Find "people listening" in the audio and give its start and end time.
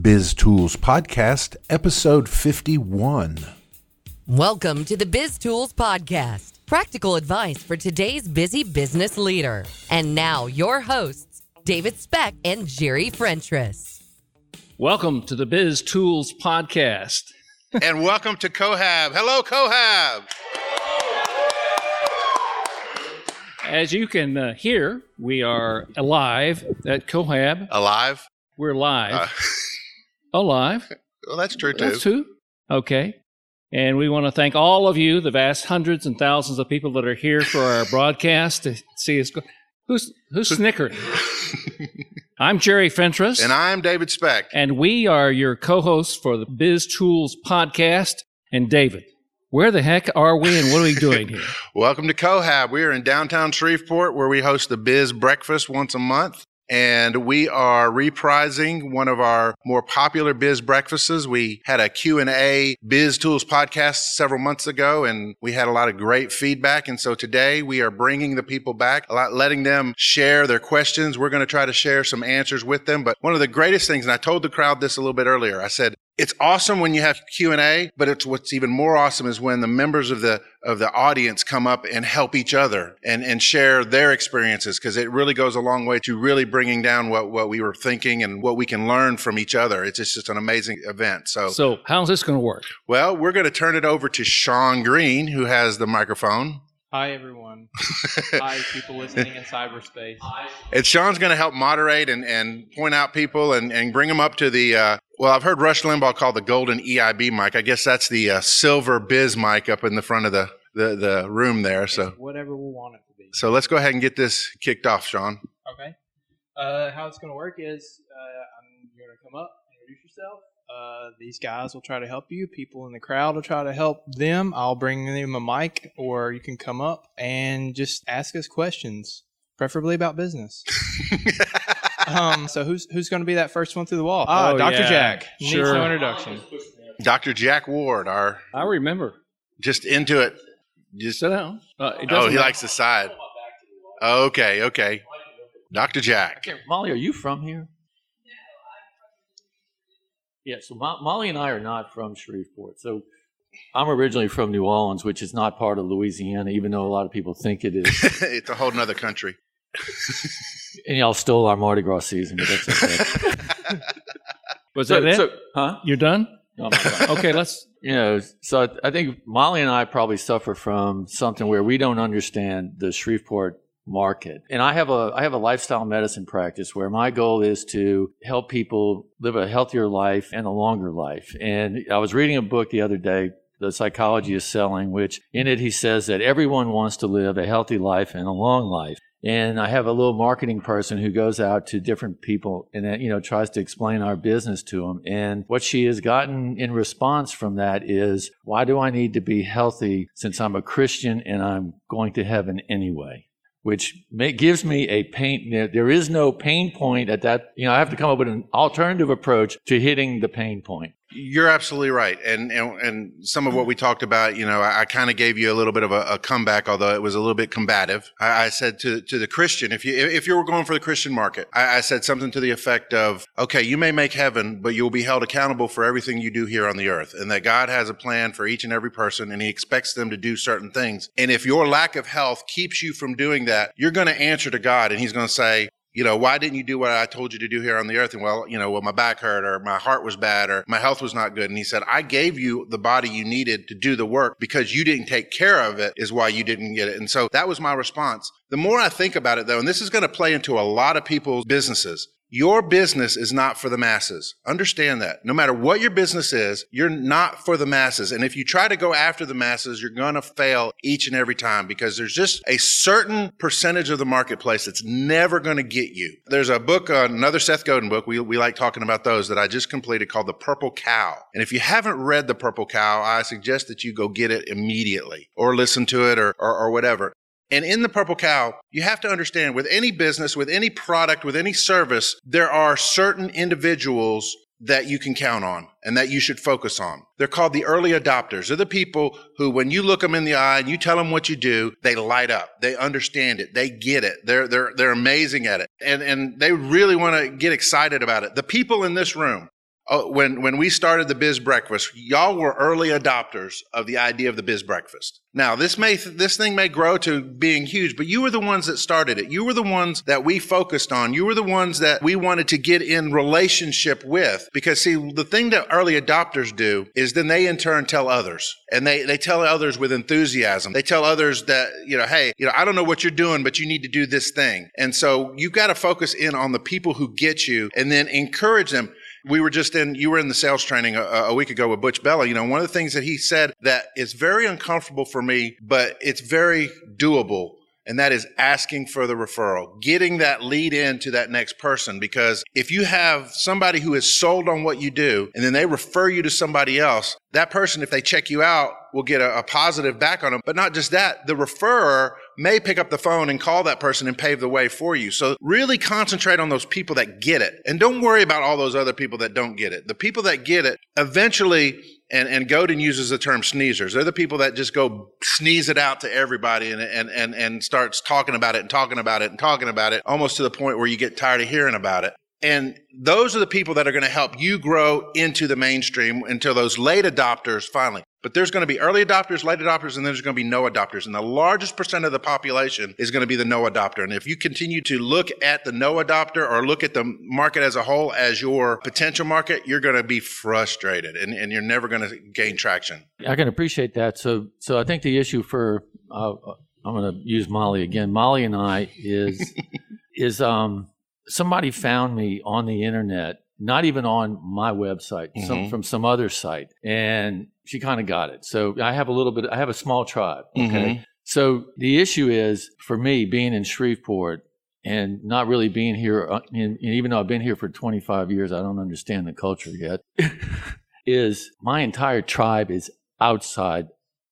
98.70-99.34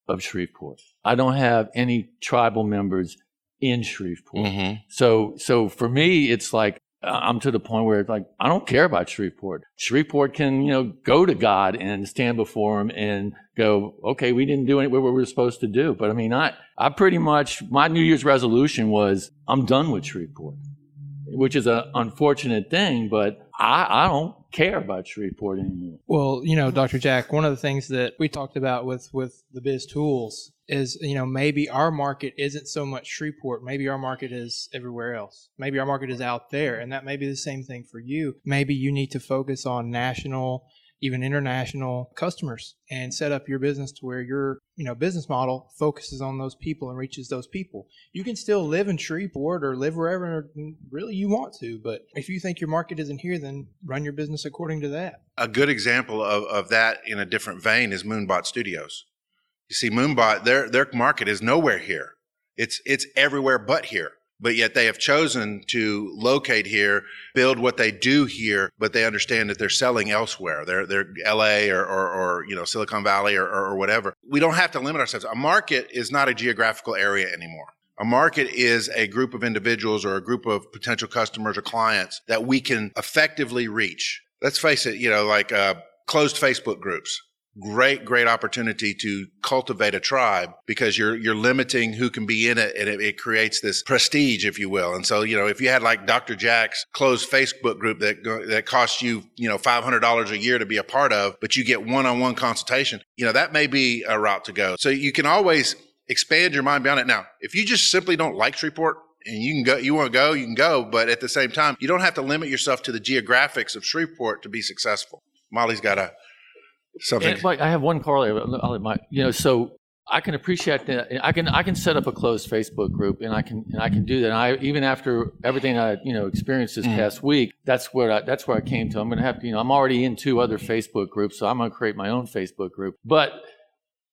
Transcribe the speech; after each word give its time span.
of 0.09 0.23
Shreveport. 0.23 0.81
I 1.05 1.15
don't 1.15 1.37
have 1.37 1.69
any 1.75 2.11
tribal 2.21 2.65
members 2.65 3.17
in 3.61 3.83
Shreveport. 3.83 4.47
Mm-hmm. 4.47 4.75
So, 4.89 5.35
so 5.37 5.69
for 5.69 5.89
me, 5.89 6.31
it's 6.31 6.53
like 6.53 6.81
I'm 7.03 7.41
to 7.41 7.51
the 7.51 7.61
point 7.61 7.87
where 7.87 8.01
it's 8.01 8.09
like 8.09 8.27
I 8.39 8.49
don't 8.49 8.67
care 8.67 8.85
about 8.85 9.09
Shreveport. 9.09 9.65
Shreveport 9.77 10.35
can, 10.35 10.63
you 10.63 10.71
know, 10.71 10.93
go 11.05 11.25
to 11.25 11.35
God 11.35 11.77
and 11.77 12.07
stand 12.07 12.37
before 12.37 12.81
Him 12.81 12.91
and 12.95 13.33
go, 13.57 13.95
okay, 14.05 14.33
we 14.33 14.45
didn't 14.45 14.67
do 14.67 14.77
what 14.77 14.91
we 14.91 14.99
were 14.99 15.25
supposed 15.25 15.61
to 15.61 15.67
do. 15.67 15.95
But 15.95 16.11
I 16.11 16.13
mean, 16.13 16.35
I, 16.35 16.55
I 16.77 16.91
pretty 16.91 17.19
much 17.19 17.63
my 17.71 17.89
New 17.89 18.03
Year's 18.03 18.25
resolution 18.25 18.91
was 18.91 19.31
I'm 19.49 19.65
done 19.65 19.91
with 19.91 20.05
Shreveport, 20.05 20.57
which 21.29 21.57
is 21.57 21.67
an 21.67 21.85
unfortunate 21.95 22.71
thing, 22.71 23.09
but 23.09 23.50
I, 23.61 24.05
I 24.05 24.09
don't 24.09 24.35
care 24.53 24.79
about 24.79 25.07
Shreveport 25.07 25.59
anymore. 25.59 25.99
Well, 26.07 26.41
you 26.43 26.57
know, 26.57 26.71
Dr. 26.71 26.99
Jack, 26.99 27.31
one 27.31 27.45
of 27.45 27.51
the 27.51 27.59
things 27.59 27.89
that 27.89 28.15
we 28.19 28.29
talked 28.29 28.57
about 28.57 28.87
with 28.87 29.11
with 29.13 29.43
the 29.53 29.61
Biz 29.61 29.87
Tools 29.87 30.53
is, 30.67 30.97
you 31.03 31.15
know, 31.15 31.27
maybe 31.27 31.69
our 31.69 31.91
market 31.91 32.33
isn't 32.39 32.69
so 32.69 32.87
much 32.87 33.07
Shreveport. 33.07 33.63
Maybe 33.63 33.87
our 33.87 33.99
market 33.99 34.33
is 34.33 34.71
everywhere 34.73 35.15
else. 35.15 35.51
Maybe 35.59 35.79
our 35.79 35.85
market 35.85 36.11
is 36.11 36.23
out 36.23 36.51
there, 36.51 36.81
and 36.81 36.91
that 36.93 37.05
may 37.05 37.17
be 37.17 37.29
the 37.29 37.37
same 37.37 37.63
thing 37.63 37.85
for 37.85 38.01
you. 38.01 38.37
Maybe 38.47 38.75
you 38.75 38.91
need 38.91 39.11
to 39.11 39.21
focus 39.21 39.67
on 39.67 39.91
national 39.91 40.65
even 41.03 41.23
international 41.23 42.11
customers 42.15 42.77
and 42.91 43.15
set 43.15 43.33
up 43.33 43.49
your 43.49 43.59
business 43.59 43.91
to 43.91 44.05
where 44.05 44.21
your 44.21 44.59
you 44.81 44.87
know 44.87 44.95
business 44.95 45.29
model 45.29 45.71
focuses 45.79 46.23
on 46.23 46.39
those 46.39 46.55
people 46.55 46.89
and 46.89 46.97
reaches 46.97 47.29
those 47.29 47.47
people. 47.47 47.87
You 48.15 48.25
can 48.25 48.35
still 48.35 48.67
live 48.67 48.89
in 48.89 48.97
shreveport 48.97 49.63
or 49.63 49.77
live 49.77 49.95
wherever 49.95 50.51
really 50.91 51.15
you 51.15 51.29
want 51.29 51.53
to 51.61 51.79
but 51.85 52.07
if 52.15 52.31
you 52.31 52.41
think 52.41 52.63
your 52.63 52.71
market 52.71 52.99
isn't 52.99 53.21
here 53.21 53.39
then 53.39 53.67
run 53.85 54.05
your 54.05 54.15
business 54.15 54.47
according 54.47 54.81
to 54.81 54.89
that. 54.89 55.21
A 55.37 55.49
good 55.49 55.69
example 55.69 56.25
of, 56.25 56.45
of 56.45 56.71
that 56.71 57.01
in 57.07 57.19
a 57.19 57.27
different 57.27 57.63
vein 57.63 57.93
is 57.93 58.05
moonbot 58.05 58.47
studios. 58.47 59.05
You 59.69 59.75
see 59.75 59.91
moonbot 59.91 60.45
their 60.45 60.71
their 60.71 60.89
market 60.95 61.29
is 61.29 61.43
nowhere 61.43 61.79
here. 61.79 62.15
It's 62.57 62.81
it's 62.87 63.07
everywhere 63.17 63.59
but 63.59 63.85
here 63.85 64.13
but 64.41 64.55
yet 64.55 64.75
they 64.75 64.87
have 64.87 64.99
chosen 64.99 65.63
to 65.69 66.13
locate 66.17 66.67
here, 66.67 67.05
build 67.35 67.59
what 67.59 67.77
they 67.77 67.91
do 67.91 68.25
here, 68.25 68.71
but 68.79 68.93
they 68.93 69.05
understand 69.05 69.51
that 69.51 69.59
they're 69.59 69.69
selling 69.69 70.11
elsewhere. 70.11 70.65
They're, 70.65 70.87
they're 70.87 71.09
LA 71.27 71.69
or, 71.69 71.85
or, 71.85 72.09
or 72.11 72.45
you 72.49 72.55
know, 72.55 72.65
Silicon 72.65 73.05
Valley 73.05 73.37
or, 73.37 73.47
or 73.47 73.77
whatever. 73.77 74.15
We 74.29 74.41
don't 74.41 74.55
have 74.55 74.71
to 74.73 74.81
limit 74.81 75.01
ourselves. 75.01 75.27
A 75.27 75.35
market 75.35 75.89
is 75.93 76.11
not 76.11 76.29
a 76.29 76.35
geographical 76.35 76.95
area 76.95 77.29
anymore. 77.33 77.67
A 77.99 78.05
market 78.05 78.49
is 78.55 78.89
a 78.95 79.07
group 79.09 79.35
of 79.35 79.45
individuals 79.45 80.07
or 80.07 80.17
a 80.17 80.23
group 80.23 80.47
of 80.47 80.73
potential 80.73 81.07
customers 81.07 81.59
or 81.59 81.63
clients 81.63 82.23
that 82.29 82.47
we 82.47 82.61
can 82.61 82.93
effectively 82.97 83.69
reach. 83.69 84.23
Let's 84.41 84.59
face 84.59 84.87
it, 84.87 84.97
you 84.97 85.11
know, 85.11 85.27
like 85.27 85.53
uh, 85.53 85.75
closed 86.07 86.37
Facebook 86.37 86.81
groups 86.81 87.21
great 87.59 88.05
great 88.05 88.29
opportunity 88.29 88.95
to 88.95 89.27
cultivate 89.43 89.95
a 89.95 90.01
tribe 90.01 90.51
because 90.67 90.97
you're 90.97 91.17
you're 91.17 91.35
limiting 91.35 91.93
who 91.93 92.09
can 92.09 92.25
be 92.25 92.49
in 92.49 92.59
it 92.59 92.77
and 92.77 92.89
it, 92.89 93.01
it, 93.01 93.19
creates 93.19 93.61
this 93.61 93.83
prestige 93.83 94.47
if 94.47 94.59
you 94.59 94.71
will. 94.71 94.95
And 94.95 95.05
so 95.05 95.23
you 95.23 95.37
know 95.37 95.47
if 95.47 95.61
you 95.61 95.69
had 95.69 95.83
like 95.83 96.07
dr 96.07 96.35
jack's 96.37 96.87
closed 96.93 97.31
facebook 97.31 97.79
group 97.79 97.99
that 98.01 98.23
that 98.49 98.67
costs 98.67 99.03
you 99.03 99.25
you 99.37 99.49
know 99.49 99.59
$500 99.59 100.31
a 100.31 100.39
year 100.39 100.59
to 100.59 100.67
be 100.67 100.77
a 100.77 100.85
part 100.85 101.13
of 101.13 101.37
but 101.41 101.57
you 101.57 101.65
get 101.65 101.85
one-on-one 101.85 102.37
consultation 102.37 103.01
you 103.17 103.25
know 103.25 103.33
that 103.33 103.53
may 103.53 103.67
be 103.67 104.05
a 104.09 104.19
route 104.19 104.45
to 104.45 104.53
go. 104.53 104.77
So 104.79 104.89
you 104.89 105.13
can 105.13 105.27
always 105.27 105.75
expand 106.09 106.55
your 106.55 106.63
mind 106.63 106.85
beyond 106.85 107.01
it. 107.01 107.07
Now 107.07 107.27
if 107.41 107.55
you 107.55 107.65
just 107.65 107.91
simply 107.91 108.15
don't 108.15 108.37
like 108.37 108.57
shreveport 108.57 108.99
and 109.27 109.43
you 109.43 109.55
can 109.55 109.65
go 109.65 109.77
you 109.77 109.95
want 109.95 110.07
to 110.07 110.13
go 110.13 110.33
you 110.33 110.45
can 110.45 110.55
go 110.55 110.85
but 110.85 111.09
at 111.09 111.21
the 111.21 111.29
same 111.29 111.51
time 111.51 111.77
you 111.81 111.89
don't 111.89 112.01
have 112.01 112.15
to 112.15 112.23
limit 112.23 112.49
yourself 112.49 112.83
to 112.85 112.93
the 112.93 113.01
geographics 113.01 113.75
of 113.75 113.85
shreveport 113.85 114.43
to 114.45 114.49
be 114.49 114.63
successful. 114.63 115.21
Molly's 115.53 115.81
got 115.81 115.99
a 115.99 116.13
something. 116.99 117.35
And, 117.35 117.45
like 117.45 117.61
I 117.61 117.71
have 117.71 117.83
one 117.83 118.01
corollary. 118.01 118.79
My, 118.79 118.97
you 119.11 119.23
know, 119.23 119.31
so 119.31 119.73
I 120.11 120.21
can 120.21 120.35
appreciate 120.35 120.87
that. 120.87 121.25
I 121.25 121.33
can 121.33 121.47
I 121.49 121.63
can 121.63 121.77
set 121.77 121.97
up 121.97 122.07
a 122.07 122.13
closed 122.13 122.51
Facebook 122.51 122.91
group, 122.91 123.21
and 123.21 123.33
I 123.33 123.43
can 123.43 123.65
and 123.73 123.81
I 123.81 123.89
can 123.89 124.05
do 124.05 124.23
that. 124.23 124.29
And 124.29 124.37
I 124.37 124.57
even 124.57 124.83
after 124.83 125.33
everything 125.45 125.79
I 125.79 125.99
you 126.05 126.13
know 126.13 126.27
experienced 126.27 126.77
this 126.77 126.87
mm-hmm. 126.87 126.97
past 126.97 127.23
week, 127.23 127.53
that's 127.65 127.95
where 127.95 128.11
I, 128.11 128.21
that's 128.23 128.47
where 128.49 128.57
I 128.57 128.61
came 128.61 128.91
to. 128.91 129.01
I'm 129.01 129.09
going 129.09 129.19
to 129.19 129.25
have 129.25 129.41
to 129.41 129.47
you 129.47 129.53
know 129.53 129.61
I'm 129.61 129.71
already 129.71 130.05
in 130.05 130.17
two 130.17 130.41
other 130.41 130.59
Facebook 130.59 131.11
groups, 131.11 131.39
so 131.39 131.47
I'm 131.47 131.59
going 131.59 131.71
to 131.71 131.77
create 131.77 131.97
my 131.97 132.09
own 132.09 132.27
Facebook 132.27 132.73
group. 132.73 132.97
But 133.05 133.33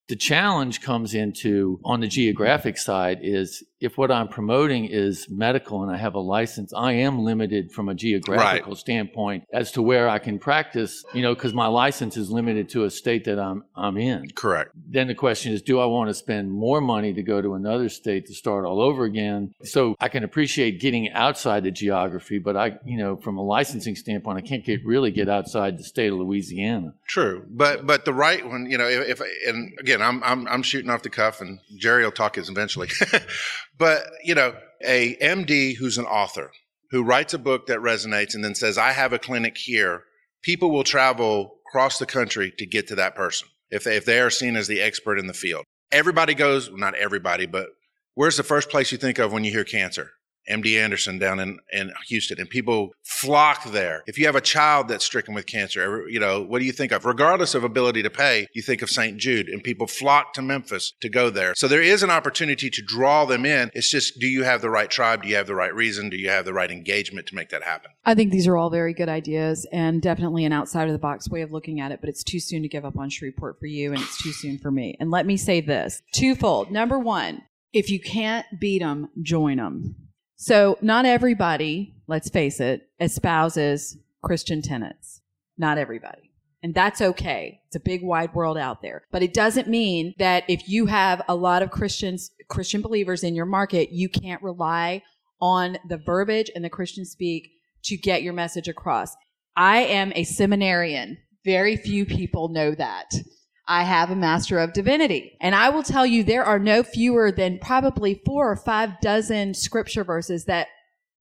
the 0.07 0.15
challenge 0.15 0.81
comes 0.81 1.13
into 1.13 1.79
on 1.83 1.99
the 1.99 2.07
geographic 2.07 2.77
side 2.77 3.19
is 3.21 3.63
if 3.79 3.97
what 3.97 4.11
I'm 4.11 4.27
promoting 4.27 4.85
is 4.85 5.27
medical 5.29 5.83
and 5.83 5.91
I 5.91 5.97
have 5.97 6.15
a 6.15 6.19
license, 6.19 6.73
I 6.73 6.93
am 6.93 7.19
limited 7.19 7.71
from 7.71 7.89
a 7.89 7.95
geographical 7.95 8.71
right. 8.71 8.77
standpoint 8.79 9.43
as 9.53 9.71
to 9.73 9.81
where 9.81 10.09
I 10.09 10.19
can 10.19 10.39
practice, 10.39 11.03
you 11.13 11.21
know, 11.21 11.35
because 11.35 11.53
my 11.53 11.67
license 11.67 12.17
is 12.17 12.31
limited 12.31 12.69
to 12.69 12.85
a 12.85 12.89
state 12.89 13.25
that 13.25 13.39
I'm 13.39 13.63
I'm 13.75 13.97
in. 13.97 14.29
Correct. 14.31 14.71
Then 14.75 15.07
the 15.07 15.15
question 15.15 15.53
is, 15.53 15.61
do 15.61 15.79
I 15.79 15.85
want 15.85 16.09
to 16.09 16.13
spend 16.13 16.51
more 16.51 16.81
money 16.81 17.13
to 17.13 17.21
go 17.21 17.41
to 17.41 17.53
another 17.53 17.89
state 17.89 18.25
to 18.27 18.33
start 18.33 18.65
all 18.65 18.81
over 18.81 19.03
again? 19.03 19.53
So 19.63 19.95
I 19.99 20.09
can 20.09 20.23
appreciate 20.23 20.79
getting 20.79 21.11
outside 21.11 21.63
the 21.63 21.71
geography, 21.71 22.39
but 22.39 22.57
I, 22.57 22.77
you 22.85 22.97
know, 22.97 23.17
from 23.17 23.37
a 23.37 23.43
licensing 23.43 23.95
standpoint, 23.95 24.37
I 24.37 24.41
can't 24.41 24.65
get 24.65 24.85
really 24.85 25.11
get 25.11 25.29
outside 25.29 25.77
the 25.77 25.83
state 25.83 26.11
of 26.11 26.17
Louisiana. 26.17 26.93
True, 27.07 27.45
but 27.49 27.85
but 27.85 28.05
the 28.05 28.13
right 28.13 28.47
one, 28.47 28.69
you 28.69 28.77
know, 28.77 28.87
if, 28.87 29.19
if 29.19 29.21
and 29.47 29.77
again, 29.79 30.01
I'm 30.01 30.23
I'm 30.23 30.47
I'm 30.47 30.63
shooting 30.63 30.89
off 30.89 31.03
the 31.03 31.09
cuff, 31.09 31.41
and 31.41 31.59
Jerry 31.75 32.03
will 32.03 32.11
talk 32.11 32.35
his 32.35 32.49
eventually. 32.49 32.89
But, 33.77 34.07
you 34.23 34.35
know, 34.35 34.55
a 34.83 35.15
MD 35.17 35.75
who's 35.75 35.97
an 35.97 36.05
author 36.05 36.51
who 36.91 37.03
writes 37.03 37.33
a 37.33 37.39
book 37.39 37.67
that 37.67 37.79
resonates 37.79 38.33
and 38.33 38.43
then 38.43 38.55
says, 38.55 38.77
I 38.77 38.91
have 38.91 39.13
a 39.13 39.19
clinic 39.19 39.57
here 39.57 40.03
people 40.43 40.71
will 40.71 40.83
travel 40.83 41.57
across 41.67 41.99
the 41.99 42.05
country 42.05 42.53
to 42.57 42.65
get 42.65 42.87
to 42.87 42.95
that 42.95 43.15
person 43.15 43.47
if 43.69 43.83
they, 43.83 43.97
if 43.97 44.05
they 44.05 44.19
are 44.19 44.29
seen 44.29 44.55
as 44.55 44.67
the 44.67 44.81
expert 44.81 45.19
in 45.19 45.27
the 45.27 45.33
field. 45.33 45.65
Everybody 45.91 46.33
goes, 46.33 46.69
well, 46.69 46.79
not 46.79 46.95
everybody, 46.95 47.45
but 47.45 47.67
where's 48.15 48.37
the 48.37 48.43
first 48.43 48.69
place 48.69 48.91
you 48.91 48.97
think 48.97 49.19
of 49.19 49.31
when 49.31 49.43
you 49.43 49.51
hear 49.51 49.63
cancer? 49.63 50.11
MD 50.49 50.81
Anderson 50.81 51.19
down 51.19 51.39
in, 51.39 51.59
in 51.71 51.91
Houston, 52.07 52.39
and 52.39 52.49
people 52.49 52.91
flock 53.03 53.65
there. 53.65 54.03
If 54.07 54.17
you 54.17 54.25
have 54.25 54.35
a 54.35 54.41
child 54.41 54.87
that's 54.87 55.05
stricken 55.05 55.33
with 55.33 55.45
cancer, 55.45 56.07
you 56.09 56.19
know, 56.19 56.41
what 56.41 56.59
do 56.59 56.65
you 56.65 56.71
think 56.71 56.91
of? 56.91 57.05
Regardless 57.05 57.55
of 57.55 57.63
ability 57.63 58.03
to 58.03 58.09
pay, 58.09 58.47
you 58.53 58.61
think 58.61 58.81
of 58.81 58.89
St. 58.89 59.17
Jude, 59.17 59.49
and 59.49 59.63
people 59.63 59.87
flock 59.87 60.33
to 60.33 60.41
Memphis 60.41 60.93
to 61.01 61.09
go 61.09 61.29
there. 61.29 61.53
So 61.55 61.67
there 61.67 61.81
is 61.81 62.03
an 62.03 62.09
opportunity 62.09 62.69
to 62.69 62.81
draw 62.81 63.25
them 63.25 63.45
in. 63.45 63.71
It's 63.73 63.89
just, 63.89 64.19
do 64.19 64.27
you 64.27 64.43
have 64.43 64.61
the 64.61 64.69
right 64.69 64.89
tribe? 64.89 65.23
Do 65.23 65.29
you 65.29 65.35
have 65.35 65.47
the 65.47 65.55
right 65.55 65.73
reason? 65.73 66.09
Do 66.09 66.17
you 66.17 66.29
have 66.29 66.45
the 66.45 66.53
right 66.53 66.71
engagement 66.71 67.27
to 67.27 67.35
make 67.35 67.49
that 67.49 67.63
happen? 67.63 67.91
I 68.05 68.15
think 68.15 68.31
these 68.31 68.47
are 68.47 68.57
all 68.57 68.69
very 68.69 68.93
good 68.93 69.09
ideas 69.09 69.67
and 69.71 70.01
definitely 70.01 70.45
an 70.45 70.53
outside 70.53 70.87
of 70.87 70.93
the 70.93 70.99
box 70.99 71.29
way 71.29 71.41
of 71.41 71.51
looking 71.51 71.79
at 71.79 71.91
it, 71.91 71.99
but 71.99 72.09
it's 72.09 72.23
too 72.23 72.39
soon 72.39 72.61
to 72.61 72.67
give 72.67 72.85
up 72.85 72.97
on 72.97 73.09
Shreveport 73.09 73.59
for 73.59 73.67
you, 73.67 73.91
and 73.91 74.01
it's 74.01 74.21
too 74.21 74.31
soon 74.31 74.57
for 74.57 74.71
me. 74.71 74.95
And 74.99 75.11
let 75.11 75.25
me 75.25 75.37
say 75.37 75.61
this 75.61 76.01
twofold. 76.13 76.71
Number 76.71 76.99
one, 76.99 77.43
if 77.73 77.89
you 77.89 77.99
can't 77.99 78.45
beat 78.59 78.79
them, 78.79 79.09
join 79.21 79.57
them. 79.57 80.06
So, 80.37 80.77
not 80.81 81.05
everybody, 81.05 81.95
let's 82.07 82.29
face 82.29 82.59
it, 82.59 82.89
espouses 82.99 83.97
Christian 84.23 84.61
tenets. 84.61 85.21
Not 85.57 85.79
everybody. 85.79 86.31
And 86.61 86.75
that's 86.75 87.01
okay. 87.01 87.61
It's 87.65 87.75
a 87.75 87.79
big 87.79 88.03
wide 88.03 88.33
world 88.35 88.57
out 88.57 88.83
there. 88.83 89.03
But 89.11 89.23
it 89.23 89.33
doesn't 89.33 89.67
mean 89.67 90.13
that 90.19 90.43
if 90.47 90.69
you 90.69 90.85
have 90.85 91.23
a 91.27 91.35
lot 91.35 91.63
of 91.63 91.71
Christians, 91.71 92.29
Christian 92.49 92.81
believers 92.81 93.23
in 93.23 93.35
your 93.35 93.45
market, 93.45 93.91
you 93.91 94.09
can't 94.09 94.41
rely 94.43 95.01
on 95.41 95.77
the 95.89 95.97
verbiage 95.97 96.51
and 96.53 96.63
the 96.63 96.69
Christian 96.69 97.03
speak 97.03 97.49
to 97.85 97.97
get 97.97 98.21
your 98.21 98.33
message 98.33 98.67
across. 98.67 99.15
I 99.55 99.79
am 99.79 100.11
a 100.15 100.23
seminarian. 100.23 101.17
Very 101.45 101.77
few 101.77 102.05
people 102.05 102.49
know 102.49 102.75
that. 102.75 103.09
I 103.67 103.83
have 103.83 104.09
a 104.09 104.15
Master 104.15 104.59
of 104.59 104.73
Divinity. 104.73 105.37
And 105.41 105.53
I 105.53 105.69
will 105.69 105.83
tell 105.83 106.05
you, 106.05 106.23
there 106.23 106.45
are 106.45 106.59
no 106.59 106.83
fewer 106.83 107.31
than 107.31 107.59
probably 107.59 108.21
four 108.25 108.49
or 108.49 108.55
five 108.55 108.99
dozen 109.01 109.53
scripture 109.53 110.03
verses 110.03 110.45
that 110.45 110.67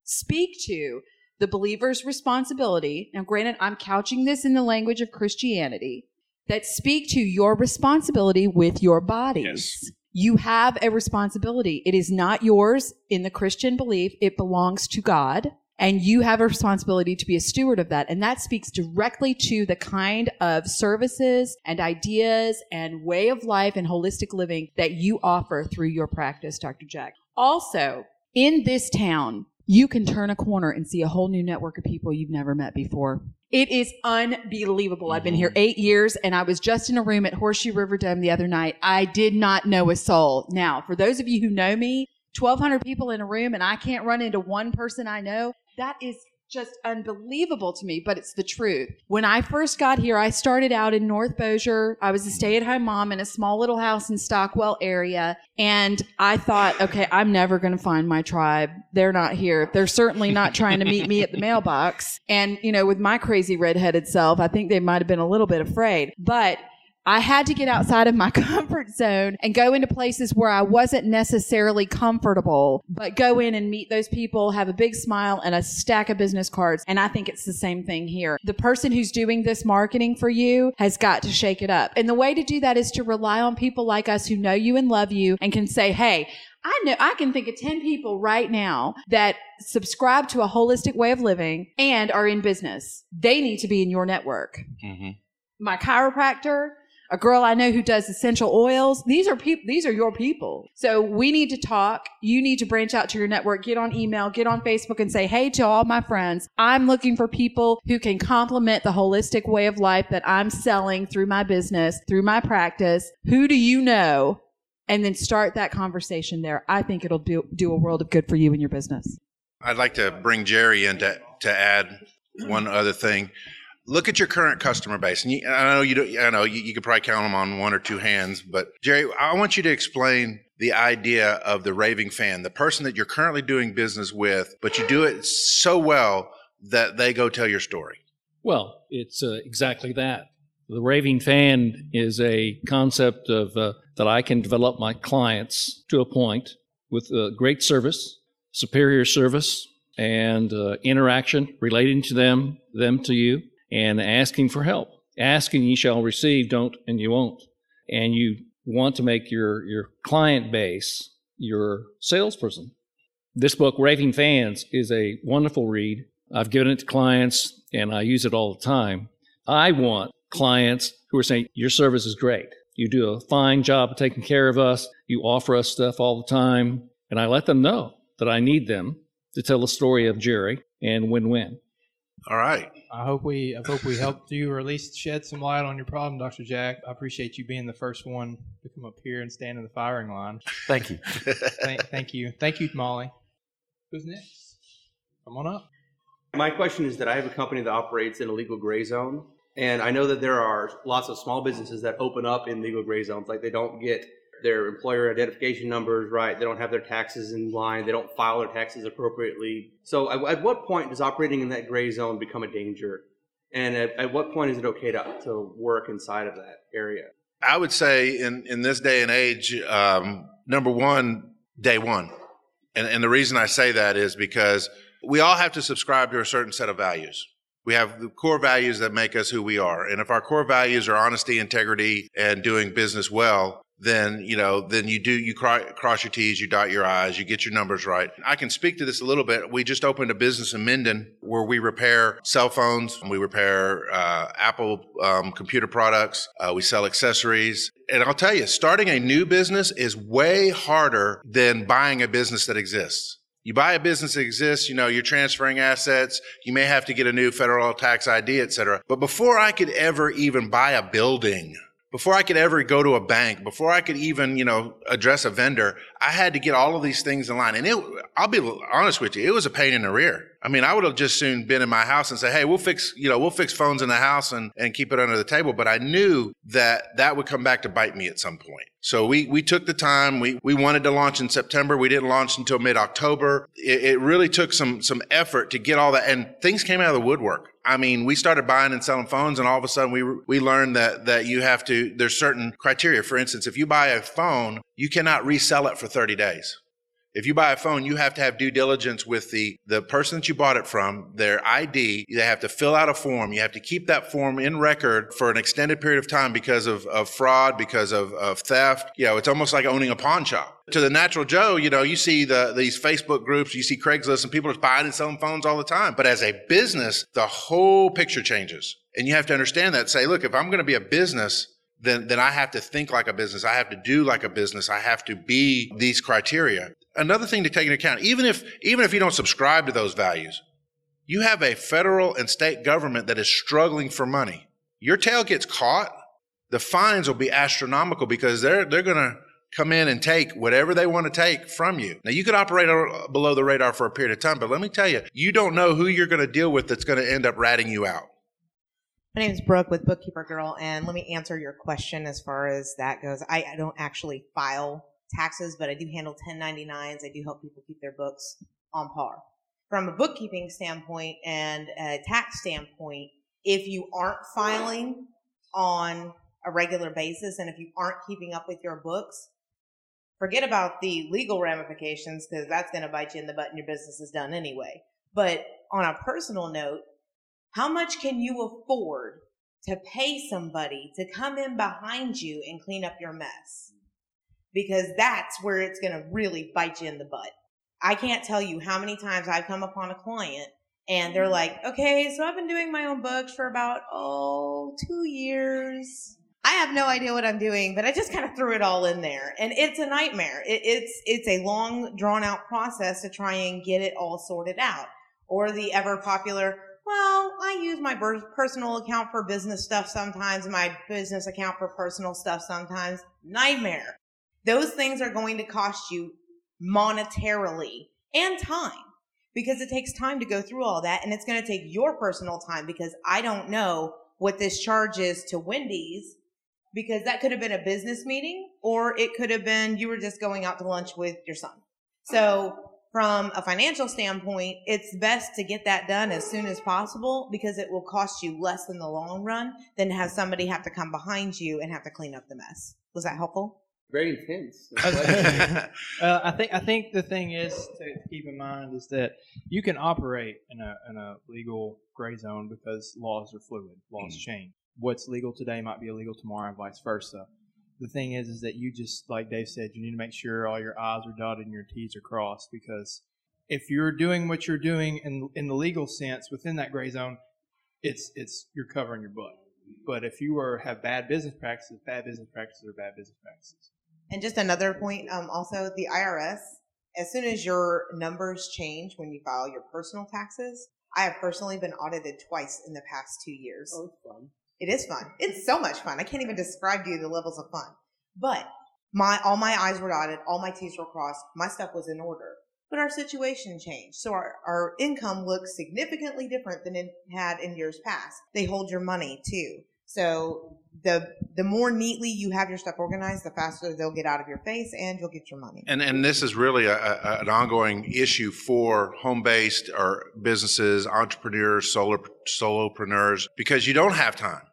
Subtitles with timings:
[0.03, 1.01] speak to
[1.39, 3.11] the believer's responsibility.
[3.13, 6.07] Now, granted, I'm couching this in the language of Christianity
[6.47, 9.79] that speak to your responsibility with your bodies.
[9.83, 9.91] Yes.
[10.13, 11.83] You have a responsibility.
[11.85, 14.13] It is not yours in the Christian belief.
[14.21, 15.51] It belongs to God.
[15.79, 18.09] And you have a responsibility to be a steward of that.
[18.09, 23.75] And that speaks directly to the kind of services and ideas and way of life
[23.75, 26.85] and holistic living that you offer through your practice, Dr.
[26.87, 27.13] Jack.
[27.35, 31.77] Also, in this town, you can turn a corner and see a whole new network
[31.77, 33.21] of people you've never met before.
[33.51, 35.11] It is unbelievable.
[35.11, 35.57] I've been here mm-hmm.
[35.57, 38.47] eight years and I was just in a room at Horseshoe River Dome the other
[38.47, 38.75] night.
[38.81, 40.49] I did not know a soul.
[40.51, 42.07] Now, for those of you who know me,
[42.37, 45.95] 1,200 people in a room and I can't run into one person I know, that
[46.01, 46.17] is
[46.49, 48.89] just unbelievable to me, but it's the truth.
[49.07, 51.97] When I first got here, I started out in North Bossier.
[52.01, 55.37] I was a stay at home mom in a small little house in Stockwell area.
[55.57, 58.69] And I thought, okay, I'm never going to find my tribe.
[58.93, 59.69] They're not here.
[59.73, 62.19] They're certainly not trying to meet me at the mailbox.
[62.29, 65.27] And, you know, with my crazy redheaded self, I think they might have been a
[65.27, 66.59] little bit afraid, but
[67.07, 70.61] I had to get outside of my comfort zone and go into places where I
[70.61, 75.55] wasn't necessarily comfortable, but go in and meet those people, have a big smile and
[75.55, 76.83] a stack of business cards.
[76.85, 78.37] And I think it's the same thing here.
[78.43, 81.93] The person who's doing this marketing for you has got to shake it up.
[81.95, 84.53] And the way to do that is to rely on people like us who know
[84.53, 86.27] you and love you and can say, Hey,
[86.65, 90.95] I know I can think of 10 people right now that subscribe to a holistic
[90.95, 93.05] way of living and are in business.
[93.17, 94.59] They need to be in your network.
[94.83, 95.11] Mm-hmm.
[95.59, 96.71] My chiropractor,
[97.09, 99.03] a girl I know who does essential oils.
[99.05, 100.67] These are people, these are your people.
[100.73, 102.09] So we need to talk.
[102.21, 105.11] You need to branch out to your network, get on email, get on Facebook and
[105.11, 109.47] say, Hey, to all my friends, I'm looking for people who can complement the holistic
[109.47, 113.09] way of life that I'm selling through my business, through my practice.
[113.25, 114.41] Who do you know?
[114.89, 116.63] And then start that conversation there.
[116.69, 119.17] I think it'll do, do a world of good for you and your business.
[119.61, 121.99] I'd like to bring Jerry in to, to add
[122.45, 123.31] one other thing
[123.87, 125.95] look at your current customer base, and you, I know you.
[125.95, 128.41] Do, I know you, you could probably count them on one or two hands.
[128.41, 132.83] But Jerry, I want you to explain the idea of the raving fan, the person
[132.83, 136.31] that you're currently doing business with, but you do it so well
[136.69, 137.97] that they go tell your story.
[138.43, 140.25] Well, it's uh, exactly that.
[140.69, 146.01] The raving fan is a concept of uh, that I can develop my clients to
[146.01, 146.49] a point
[146.89, 148.19] with uh, great service,
[148.51, 149.67] superior service,
[149.97, 153.41] and uh, interaction relating to them, them to you,
[153.71, 154.89] and asking for help.
[155.17, 157.41] Asking ye shall receive, don't and you won't.
[157.89, 162.71] And you want to make your, your client base your salesperson.
[163.35, 166.05] This book, Raving Fans, is a wonderful read.
[166.33, 169.09] I've given it to clients and I use it all the time.
[169.47, 172.47] I want clients who are saying, Your service is great.
[172.75, 174.87] You do a fine job of taking care of us.
[175.07, 176.89] You offer us stuff all the time.
[177.09, 178.97] And I let them know that I need them
[179.33, 181.59] to tell the story of Jerry and win win.
[182.29, 182.69] All right.
[182.91, 185.77] I hope we I hope we helped you or at least shed some light on
[185.77, 186.43] your problem, Dr.
[186.43, 186.77] Jack.
[186.85, 189.69] I appreciate you being the first one to come up here and stand in the
[189.69, 190.41] firing line.
[190.67, 190.97] Thank you.
[191.05, 192.33] thank, thank you.
[192.37, 193.11] Thank you, Molly.
[193.91, 194.57] Who's next?
[195.23, 195.69] Come on up.
[196.35, 199.23] My question is that I have a company that operates in a legal gray zone.
[199.55, 202.83] And I know that there are lots of small businesses that open up in legal
[202.83, 203.29] gray zones.
[203.29, 204.05] Like they don't get
[204.43, 206.37] their employer identification numbers right.
[206.37, 207.85] They don't have their taxes in line.
[207.85, 209.71] They don't file their taxes appropriately.
[209.83, 213.01] So, at, at what point does operating in that gray zone become a danger?
[213.53, 217.05] And at, at what point is it okay to, to work inside of that area?
[217.41, 222.09] I would say in, in this day and age, um, number one, day one.
[222.75, 224.69] And, and the reason I say that is because
[225.03, 227.27] we all have to subscribe to a certain set of values
[227.65, 229.87] We have the core values that make us who we are.
[229.87, 234.61] And if our core values are honesty, integrity, and doing business well, then you know
[234.61, 237.53] then you do you cry, cross your t's you dot your i's you get your
[237.53, 238.09] numbers right.
[238.25, 239.51] I can speak to this a little bit.
[239.51, 242.99] We just opened a business in minden where we repair cell phones.
[243.07, 246.27] We repair uh, apple um, computer products.
[246.39, 247.71] Uh, we sell accessories.
[247.91, 252.45] And i'll tell you starting a new business is way harder than buying a business
[252.47, 253.19] that exists.
[253.47, 256.93] You buy a business that exists, you know, you're transferring assets, you may have to
[256.93, 258.81] get a new federal tax ID, et cetera.
[258.89, 261.55] But before I could ever even buy a building,
[261.97, 265.25] before I could ever go to a bank, before I could even, you know, address
[265.25, 267.55] a vendor, I had to get all of these things in line.
[267.55, 267.75] And it,
[268.15, 268.39] I'll be
[268.71, 270.27] honest with you, it was a pain in the rear.
[270.43, 272.59] I mean, I would have just soon been in my house and say, Hey, we'll
[272.59, 275.23] fix, you know, we'll fix phones in the house and, and keep it under the
[275.23, 275.53] table.
[275.53, 278.67] But I knew that that would come back to bite me at some point.
[278.79, 280.19] So we, we took the time.
[280.19, 281.75] We, we wanted to launch in September.
[281.75, 283.49] We didn't launch until mid October.
[283.55, 286.07] It, it really took some, some effort to get all that.
[286.07, 287.49] And things came out of the woodwork.
[287.67, 290.39] I mean, we started buying and selling phones, and all of a sudden we we
[290.39, 291.93] learned that that you have to.
[291.95, 293.03] There's certain criteria.
[293.03, 296.59] For instance, if you buy a phone, you cannot resell it for 30 days.
[297.17, 300.19] If you buy a phone, you have to have due diligence with the, the person
[300.19, 302.05] that you bought it from, their ID.
[302.13, 303.33] They have to fill out a form.
[303.33, 306.67] You have to keep that form in record for an extended period of time because
[306.67, 308.91] of, of fraud, because of, of theft.
[308.97, 310.61] You know, it's almost like owning a pawn shop.
[310.73, 314.21] To the natural Joe, you know, you see the, these Facebook groups, you see Craigslist,
[314.21, 315.95] and people are buying and selling phones all the time.
[315.97, 318.75] But as a business, the whole picture changes.
[318.95, 319.89] And you have to understand that.
[319.89, 321.47] Say, look, if I'm going to be a business,
[321.79, 323.43] then then I have to think like a business.
[323.43, 324.69] I have to do like a business.
[324.69, 326.71] I have to be these criteria.
[326.97, 329.93] Another thing to take into account, even if even if you don't subscribe to those
[329.93, 330.41] values,
[331.05, 334.47] you have a federal and state government that is struggling for money.
[334.79, 335.91] Your tail gets caught,
[336.49, 339.17] the fines will be astronomical because they're they're going to
[339.55, 341.99] come in and take whatever they want to take from you.
[342.03, 342.67] Now you could operate
[343.11, 345.55] below the radar for a period of time, but let me tell you, you don't
[345.55, 348.09] know who you're going to deal with that's going to end up ratting you out.
[349.15, 352.47] My name is Brooke with Bookkeeper Girl, and let me answer your question as far
[352.47, 353.23] as that goes.
[353.27, 357.05] I, I don't actually file taxes, but I do handle 1099s.
[357.05, 358.37] I do help people keep their books
[358.73, 359.17] on par.
[359.69, 363.11] From a bookkeeping standpoint and a tax standpoint,
[363.43, 365.07] if you aren't filing
[365.53, 366.13] on
[366.45, 369.29] a regular basis and if you aren't keeping up with your books,
[370.19, 373.57] forget about the legal ramifications because that's going to bite you in the butt and
[373.57, 374.81] your business is done anyway.
[375.13, 376.81] But on a personal note,
[377.51, 379.21] how much can you afford
[379.67, 383.73] to pay somebody to come in behind you and clean up your mess?
[384.53, 387.31] Because that's where it's going to really bite you in the butt.
[387.81, 390.47] I can't tell you how many times I've come upon a client
[390.89, 391.31] and they're mm-hmm.
[391.31, 396.17] like, okay, so I've been doing my own books for about, oh, two years.
[396.43, 398.85] I have no idea what I'm doing, but I just kind of threw it all
[398.85, 399.35] in there.
[399.37, 400.43] And it's a nightmare.
[400.47, 404.57] It, it's, it's a long drawn out process to try and get it all sorted
[404.57, 404.87] out.
[405.27, 407.95] Or the ever popular, well, I use my
[408.33, 413.01] personal account for business stuff sometimes, my business account for personal stuff sometimes.
[413.25, 413.99] Nightmare.
[414.47, 416.13] Those things are going to cost you
[416.63, 418.71] monetarily and time
[419.35, 421.97] because it takes time to go through all that and it's going to take your
[421.97, 426.15] personal time because I don't know what this charge is to Wendy's
[426.73, 429.97] because that could have been a business meeting or it could have been you were
[429.97, 431.51] just going out to lunch with your son.
[432.05, 432.57] So
[432.93, 437.57] from a financial standpoint, it's best to get that done as soon as possible because
[437.57, 440.89] it will cost you less in the long run than have somebody have to come
[440.89, 442.75] behind you and have to clean up the mess.
[442.93, 443.61] Was that helpful?
[443.91, 444.71] Very intense.
[446.01, 449.13] uh, I think I think the thing is to keep in mind is that
[449.47, 454.13] you can operate in a in a legal gray zone because laws are fluid, laws
[454.13, 454.19] mm.
[454.19, 454.51] change.
[454.77, 457.25] What's legal today might be illegal tomorrow, and vice versa
[457.79, 460.47] the thing is, is that you just like Dave said, you need to make sure
[460.47, 463.03] all your I's are dotted and your T's are crossed because
[463.49, 467.17] if you're doing what you're doing in in the legal sense within that gray zone,
[467.83, 469.33] it's it's you're covering your butt.
[469.85, 473.71] But if you are have bad business practices, bad business practices are bad business practices.
[474.11, 476.39] And just another point, um, also the IRS.
[476.97, 481.57] As soon as your numbers change when you file your personal taxes, I have personally
[481.57, 483.71] been audited twice in the past two years.
[483.75, 484.29] Oh, it's fun.
[484.59, 485.11] It is fun.
[485.19, 485.99] It's so much fun.
[485.99, 487.67] I can't even describe to you the levels of fun.
[488.15, 488.47] But
[488.93, 491.99] my all my I's were dotted, all my T's were crossed, my stuff was in
[491.99, 492.33] order.
[492.69, 493.97] But our situation changed.
[493.97, 498.17] So our, our income looks significantly different than it had in years past.
[498.33, 499.59] They hold your money too.
[499.87, 504.21] So the the more neatly you have your stuff organized, the faster they'll get out
[504.21, 505.63] of your face and you'll get your money.
[505.65, 510.85] And and this is really a, a, an ongoing issue for home based or businesses,
[510.85, 514.43] entrepreneurs, solo solopreneurs, because you don't have time.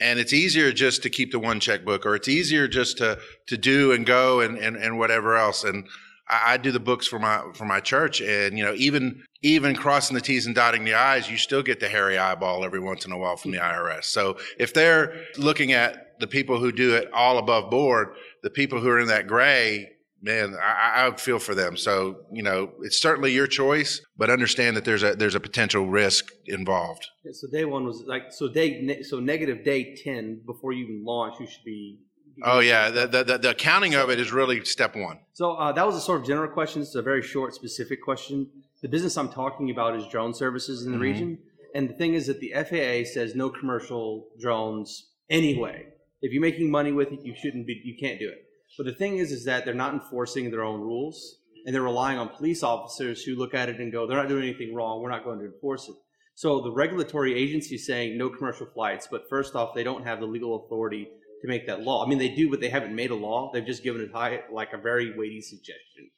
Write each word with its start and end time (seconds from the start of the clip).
And 0.00 0.20
it's 0.20 0.32
easier 0.32 0.70
just 0.70 1.02
to 1.02 1.10
keep 1.10 1.32
the 1.32 1.40
one 1.40 1.58
checkbook 1.58 2.06
or 2.06 2.14
it's 2.14 2.28
easier 2.28 2.68
just 2.68 2.98
to 2.98 3.18
to 3.46 3.56
do 3.56 3.90
and 3.92 4.06
go 4.06 4.40
and, 4.40 4.58
and, 4.58 4.76
and 4.76 4.98
whatever 4.98 5.36
else. 5.36 5.64
And 5.64 5.88
I, 6.28 6.54
I 6.54 6.56
do 6.56 6.70
the 6.72 6.80
books 6.80 7.06
for 7.06 7.18
my 7.18 7.42
for 7.54 7.64
my 7.64 7.80
church, 7.80 8.20
and 8.20 8.58
you 8.58 8.64
know, 8.64 8.74
even 8.74 9.22
even 9.42 9.74
crossing 9.74 10.14
the 10.14 10.20
T's 10.20 10.46
and 10.46 10.54
dotting 10.54 10.84
the 10.84 10.94
I's, 10.94 11.30
you 11.30 11.36
still 11.36 11.62
get 11.62 11.80
the 11.80 11.88
hairy 11.88 12.18
eyeball 12.18 12.64
every 12.64 12.80
once 12.80 13.04
in 13.04 13.12
a 13.12 13.18
while 13.18 13.36
from 13.36 13.52
the 13.52 13.58
IRS. 13.58 14.04
So 14.04 14.38
if 14.58 14.74
they're 14.74 15.24
looking 15.36 15.72
at 15.72 16.18
the 16.18 16.26
people 16.26 16.58
who 16.58 16.72
do 16.72 16.94
it 16.94 17.08
all 17.12 17.38
above 17.38 17.70
board, 17.70 18.14
the 18.42 18.50
people 18.50 18.80
who 18.80 18.88
are 18.88 18.98
in 18.98 19.08
that 19.08 19.28
gray, 19.28 19.88
man, 20.20 20.56
I, 20.60 21.06
I 21.06 21.16
feel 21.16 21.38
for 21.38 21.54
them. 21.54 21.76
So 21.76 22.16
you 22.32 22.42
know, 22.42 22.72
it's 22.82 23.00
certainly 23.00 23.32
your 23.32 23.46
choice, 23.46 24.00
but 24.16 24.30
understand 24.30 24.76
that 24.76 24.84
there's 24.84 25.02
a 25.02 25.14
there's 25.14 25.34
a 25.34 25.40
potential 25.40 25.86
risk 25.86 26.30
involved. 26.46 27.06
Yeah, 27.24 27.32
so 27.34 27.48
day 27.48 27.64
one 27.64 27.84
was 27.84 28.04
like 28.06 28.32
so 28.32 28.48
day 28.48 28.80
ne- 28.82 29.02
so 29.02 29.20
negative 29.20 29.64
day 29.64 29.94
ten 29.94 30.42
before 30.44 30.72
you 30.72 30.84
even 30.84 31.04
launch, 31.04 31.36
you 31.40 31.46
should 31.46 31.64
be. 31.64 32.00
Oh 32.42 32.60
yeah, 32.60 32.90
the 32.90 33.06
the, 33.06 33.38
the, 33.38 33.50
accounting 33.50 33.94
of 33.94 34.10
it 34.10 34.20
is 34.20 34.32
really 34.32 34.64
step 34.64 34.94
one. 34.96 35.18
So 35.32 35.52
uh, 35.52 35.72
that 35.72 35.86
was 35.86 35.96
a 35.96 36.00
sort 36.00 36.20
of 36.20 36.26
general 36.26 36.50
question. 36.50 36.82
It's 36.82 36.94
a 36.94 37.02
very 37.02 37.22
short, 37.22 37.54
specific 37.54 38.02
question. 38.02 38.48
The 38.82 38.88
business 38.88 39.16
I'm 39.16 39.28
talking 39.28 39.70
about 39.70 39.96
is 39.96 40.06
drone 40.06 40.34
services 40.34 40.86
in 40.86 40.92
the 40.92 40.98
Mhm. 40.98 41.02
region, 41.02 41.38
and 41.74 41.88
the 41.88 41.94
thing 41.94 42.14
is 42.14 42.26
that 42.26 42.40
the 42.40 42.52
FAA 42.54 43.04
says 43.04 43.34
no 43.34 43.50
commercial 43.50 44.28
drones 44.38 45.10
anyway. 45.30 45.86
If 46.22 46.32
you're 46.32 46.42
making 46.42 46.70
money 46.70 46.92
with 46.92 47.12
it, 47.12 47.20
you 47.24 47.34
shouldn't 47.34 47.66
be. 47.66 47.80
You 47.84 47.96
can't 47.98 48.18
do 48.18 48.28
it. 48.28 48.44
But 48.76 48.86
the 48.86 48.94
thing 48.94 49.18
is, 49.18 49.32
is 49.32 49.44
that 49.46 49.64
they're 49.64 49.74
not 49.74 49.94
enforcing 49.94 50.50
their 50.50 50.64
own 50.64 50.80
rules, 50.80 51.38
and 51.64 51.74
they're 51.74 51.82
relying 51.82 52.18
on 52.18 52.28
police 52.28 52.62
officers 52.62 53.22
who 53.22 53.34
look 53.34 53.54
at 53.54 53.68
it 53.68 53.80
and 53.80 53.90
go, 53.90 54.06
"They're 54.06 54.16
not 54.16 54.28
doing 54.28 54.44
anything 54.44 54.74
wrong. 54.74 55.02
We're 55.02 55.10
not 55.10 55.24
going 55.24 55.40
to 55.40 55.46
enforce 55.46 55.88
it." 55.88 55.96
So 56.34 56.60
the 56.60 56.70
regulatory 56.70 57.34
agency 57.34 57.74
is 57.74 57.86
saying 57.86 58.16
no 58.16 58.28
commercial 58.30 58.66
flights, 58.66 59.08
but 59.10 59.28
first 59.28 59.56
off, 59.56 59.74
they 59.74 59.82
don't 59.82 60.04
have 60.04 60.20
the 60.20 60.26
legal 60.26 60.64
authority 60.64 61.08
to 61.42 61.48
make 61.48 61.66
that 61.66 61.82
law. 61.82 62.04
I 62.04 62.08
mean, 62.08 62.18
they 62.18 62.28
do, 62.28 62.50
but 62.50 62.60
they 62.60 62.68
haven't 62.68 62.94
made 62.94 63.10
a 63.10 63.14
law. 63.14 63.50
They've 63.52 63.64
just 63.64 63.82
given 63.82 64.02
it 64.02 64.10
high, 64.12 64.40
like 64.50 64.72
a 64.72 64.78
very 64.78 65.16
weighty 65.16 65.40
suggestion, 65.40 66.10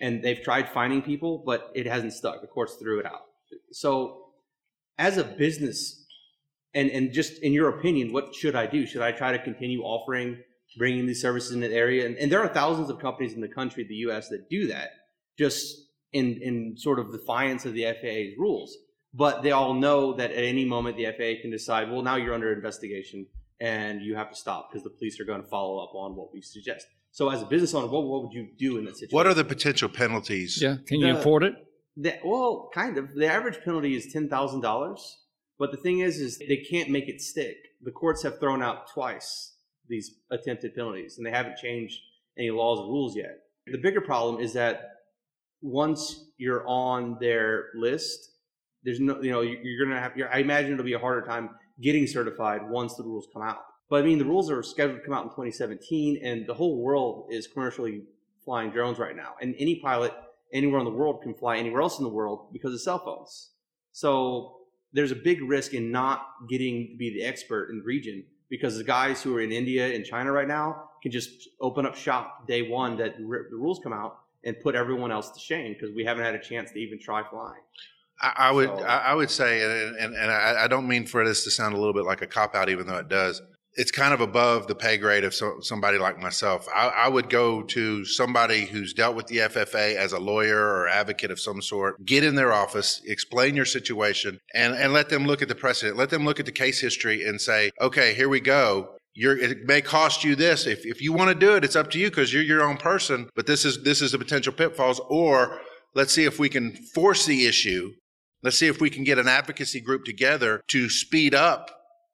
and 0.00 0.22
they've 0.22 0.42
tried 0.42 0.68
finding 0.68 1.02
people, 1.02 1.42
but 1.44 1.70
it 1.74 1.86
hasn't 1.86 2.12
stuck. 2.12 2.40
The 2.40 2.46
courts 2.46 2.74
threw 2.74 3.00
it 3.00 3.06
out. 3.06 3.22
So, 3.72 4.32
as 4.98 5.18
a 5.18 5.24
business, 5.24 6.04
and 6.74 6.90
and 6.90 7.12
just 7.12 7.42
in 7.42 7.52
your 7.52 7.68
opinion, 7.78 8.12
what 8.12 8.34
should 8.34 8.56
I 8.56 8.66
do? 8.66 8.86
Should 8.86 9.02
I 9.02 9.12
try 9.12 9.32
to 9.32 9.42
continue 9.42 9.82
offering, 9.82 10.38
bringing 10.78 11.06
these 11.06 11.22
services 11.22 11.52
in 11.52 11.60
the 11.60 11.72
area? 11.72 12.06
And, 12.06 12.16
and 12.16 12.30
there 12.30 12.42
are 12.42 12.48
thousands 12.48 12.90
of 12.90 12.98
companies 12.98 13.34
in 13.34 13.40
the 13.40 13.48
country, 13.48 13.84
the 13.84 13.94
U.S., 14.06 14.28
that 14.28 14.50
do 14.50 14.66
that, 14.68 14.90
just 15.38 15.76
in 16.12 16.40
in 16.42 16.74
sort 16.76 16.98
of 16.98 17.12
defiance 17.12 17.64
of 17.64 17.74
the 17.74 17.84
FAA's 17.84 18.36
rules. 18.38 18.76
But 19.14 19.42
they 19.42 19.52
all 19.52 19.72
know 19.72 20.12
that 20.14 20.30
at 20.32 20.44
any 20.44 20.66
moment 20.66 20.98
the 20.98 21.06
FAA 21.06 21.40
can 21.40 21.50
decide, 21.50 21.90
well, 21.90 22.02
now 22.02 22.16
you're 22.16 22.34
under 22.34 22.52
investigation 22.52 23.26
and 23.60 24.02
you 24.02 24.14
have 24.16 24.30
to 24.30 24.36
stop 24.36 24.70
because 24.70 24.84
the 24.84 24.90
police 24.90 25.18
are 25.20 25.24
going 25.24 25.42
to 25.42 25.48
follow 25.48 25.78
up 25.82 25.94
on 25.94 26.14
what 26.16 26.32
we 26.32 26.40
suggest. 26.42 26.86
So, 27.10 27.30
as 27.30 27.40
a 27.42 27.46
business 27.46 27.72
owner, 27.74 27.86
what, 27.86 28.04
what 28.04 28.22
would 28.24 28.32
you 28.32 28.48
do 28.58 28.76
in 28.78 28.84
that 28.84 28.96
situation? 28.96 29.16
What 29.16 29.26
are 29.26 29.34
the 29.34 29.44
potential 29.44 29.88
penalties? 29.88 30.60
Yeah. 30.60 30.76
Can 30.86 31.00
you 31.00 31.12
The- 31.14 31.18
afford 31.20 31.42
it? 31.44 31.54
The, 31.98 32.14
well, 32.24 32.68
kind 32.74 32.98
of. 32.98 33.14
The 33.14 33.26
average 33.26 33.58
penalty 33.64 33.96
is 33.96 34.12
ten 34.12 34.28
thousand 34.28 34.60
dollars, 34.60 35.00
but 35.58 35.70
the 35.70 35.78
thing 35.78 36.00
is, 36.00 36.18
is 36.20 36.36
they 36.38 36.58
can't 36.70 36.90
make 36.90 37.08
it 37.08 37.22
stick. 37.22 37.56
The 37.82 37.90
courts 37.90 38.22
have 38.22 38.38
thrown 38.38 38.62
out 38.62 38.90
twice 38.92 39.54
these 39.88 40.16
attempted 40.30 40.74
penalties, 40.74 41.16
and 41.16 41.26
they 41.26 41.30
haven't 41.30 41.56
changed 41.56 41.98
any 42.38 42.50
laws 42.50 42.80
or 42.80 42.86
rules 42.88 43.16
yet. 43.16 43.38
The 43.66 43.78
bigger 43.78 44.02
problem 44.02 44.42
is 44.42 44.52
that 44.52 44.90
once 45.62 46.26
you're 46.36 46.66
on 46.68 47.16
their 47.20 47.66
list, 47.76 48.30
there's 48.84 49.00
no, 49.00 49.20
you 49.22 49.30
know, 49.30 49.40
you- 49.40 49.58
you're 49.62 49.86
gonna 49.86 49.98
have. 49.98 50.16
You're, 50.16 50.32
I 50.32 50.38
imagine 50.40 50.72
it'll 50.74 50.84
be 50.84 50.92
a 50.92 50.98
harder 50.98 51.26
time 51.26 51.50
getting 51.80 52.06
certified 52.06 52.68
once 52.68 52.94
the 52.94 53.02
rules 53.02 53.28
come 53.32 53.42
out. 53.42 53.58
But 53.88 54.02
I 54.02 54.06
mean, 54.06 54.18
the 54.18 54.24
rules 54.24 54.50
are 54.50 54.62
scheduled 54.62 55.00
to 55.00 55.04
come 55.04 55.14
out 55.14 55.24
in 55.24 55.30
2017, 55.30 56.20
and 56.22 56.46
the 56.46 56.54
whole 56.54 56.82
world 56.82 57.28
is 57.30 57.46
commercially 57.46 58.02
flying 58.44 58.70
drones 58.70 58.98
right 58.98 59.16
now, 59.16 59.34
and 59.40 59.54
any 59.58 59.80
pilot 59.80 60.12
anywhere 60.52 60.78
in 60.78 60.84
the 60.84 60.90
world 60.90 61.22
can 61.22 61.34
fly 61.34 61.56
anywhere 61.56 61.82
else 61.82 61.98
in 61.98 62.04
the 62.04 62.10
world 62.10 62.52
because 62.52 62.72
of 62.72 62.80
cell 62.80 62.98
phones. 62.98 63.50
So 63.92 64.58
there's 64.92 65.10
a 65.10 65.16
big 65.16 65.42
risk 65.42 65.74
in 65.74 65.90
not 65.90 66.26
getting 66.48 66.88
to 66.92 66.96
be 66.96 67.10
the 67.10 67.24
expert 67.24 67.70
in 67.70 67.78
the 67.78 67.84
region 67.84 68.24
because 68.48 68.76
the 68.76 68.84
guys 68.84 69.22
who 69.22 69.36
are 69.36 69.40
in 69.40 69.52
India 69.52 69.92
and 69.94 70.04
China 70.04 70.32
right 70.32 70.48
now 70.48 70.84
can 71.02 71.10
just 71.10 71.30
open 71.60 71.84
up 71.84 71.96
shop 71.96 72.46
day 72.46 72.62
one 72.62 72.96
that 72.96 73.16
the 73.18 73.24
rules 73.24 73.80
come 73.82 73.92
out 73.92 74.18
and 74.44 74.58
put 74.60 74.74
everyone 74.74 75.10
else 75.10 75.30
to 75.30 75.40
shame 75.40 75.72
because 75.72 75.94
we 75.94 76.04
haven't 76.04 76.24
had 76.24 76.34
a 76.34 76.38
chance 76.38 76.70
to 76.70 76.78
even 76.78 76.98
try 76.98 77.22
flying. 77.28 77.62
I, 78.20 78.32
I 78.36 78.50
would 78.50 78.68
So- 78.68 78.84
I, 78.84 78.96
I 78.98 79.14
would 79.14 79.30
say, 79.30 79.62
and, 79.62 79.96
and, 79.96 80.14
and 80.14 80.30
I, 80.30 80.64
I 80.64 80.66
don't 80.68 80.88
mean 80.88 81.06
for 81.06 81.24
this 81.24 81.44
to 81.44 81.50
sound 81.50 81.74
a 81.74 81.78
little 81.78 81.94
bit 81.94 82.04
like 82.04 82.22
a 82.22 82.26
cop 82.26 82.54
out, 82.54 82.68
even 82.68 82.86
though 82.86 82.98
it 82.98 83.08
does. 83.08 83.42
It's 83.78 83.90
kind 83.90 84.14
of 84.14 84.22
above 84.22 84.68
the 84.68 84.74
pay 84.74 84.96
grade 84.96 85.22
of 85.22 85.34
so, 85.34 85.56
somebody 85.60 85.98
like 85.98 86.18
myself. 86.18 86.66
I, 86.74 86.88
I 86.88 87.08
would 87.08 87.28
go 87.28 87.62
to 87.62 88.06
somebody 88.06 88.64
who's 88.64 88.94
dealt 88.94 89.14
with 89.14 89.26
the 89.26 89.36
FFA 89.38 89.96
as 89.96 90.12
a 90.14 90.18
lawyer 90.18 90.58
or 90.58 90.88
advocate 90.88 91.30
of 91.30 91.38
some 91.38 91.60
sort. 91.60 92.02
Get 92.06 92.24
in 92.24 92.36
their 92.36 92.54
office, 92.54 93.02
explain 93.04 93.54
your 93.54 93.66
situation, 93.66 94.40
and 94.54 94.74
and 94.74 94.94
let 94.94 95.10
them 95.10 95.26
look 95.26 95.42
at 95.42 95.48
the 95.48 95.54
precedent. 95.54 95.98
Let 95.98 96.08
them 96.08 96.24
look 96.24 96.40
at 96.40 96.46
the 96.46 96.52
case 96.52 96.80
history 96.80 97.22
and 97.26 97.38
say, 97.38 97.70
okay, 97.78 98.14
here 98.14 98.30
we 98.30 98.40
go. 98.40 98.96
You're, 99.14 99.36
it 99.36 99.66
may 99.66 99.82
cost 99.82 100.24
you 100.24 100.36
this. 100.36 100.66
If, 100.66 100.86
if 100.86 101.02
you 101.02 101.12
want 101.12 101.28
to 101.28 101.34
do 101.34 101.54
it, 101.56 101.64
it's 101.64 101.76
up 101.76 101.90
to 101.90 101.98
you 101.98 102.08
because 102.08 102.32
you're 102.32 102.42
your 102.42 102.62
own 102.62 102.78
person. 102.78 103.28
But 103.34 103.46
this 103.46 103.66
is 103.66 103.82
this 103.82 104.00
is 104.00 104.12
the 104.12 104.18
potential 104.18 104.54
pitfalls. 104.54 105.02
Or 105.10 105.60
let's 105.94 106.14
see 106.14 106.24
if 106.24 106.38
we 106.38 106.48
can 106.48 106.72
force 106.94 107.26
the 107.26 107.46
issue 107.46 107.92
Let's 108.46 108.58
see 108.58 108.68
if 108.68 108.80
we 108.80 108.90
can 108.90 109.02
get 109.02 109.18
an 109.18 109.26
advocacy 109.26 109.80
group 109.80 110.04
together 110.04 110.62
to 110.68 110.88
speed 110.88 111.34
up 111.34 111.68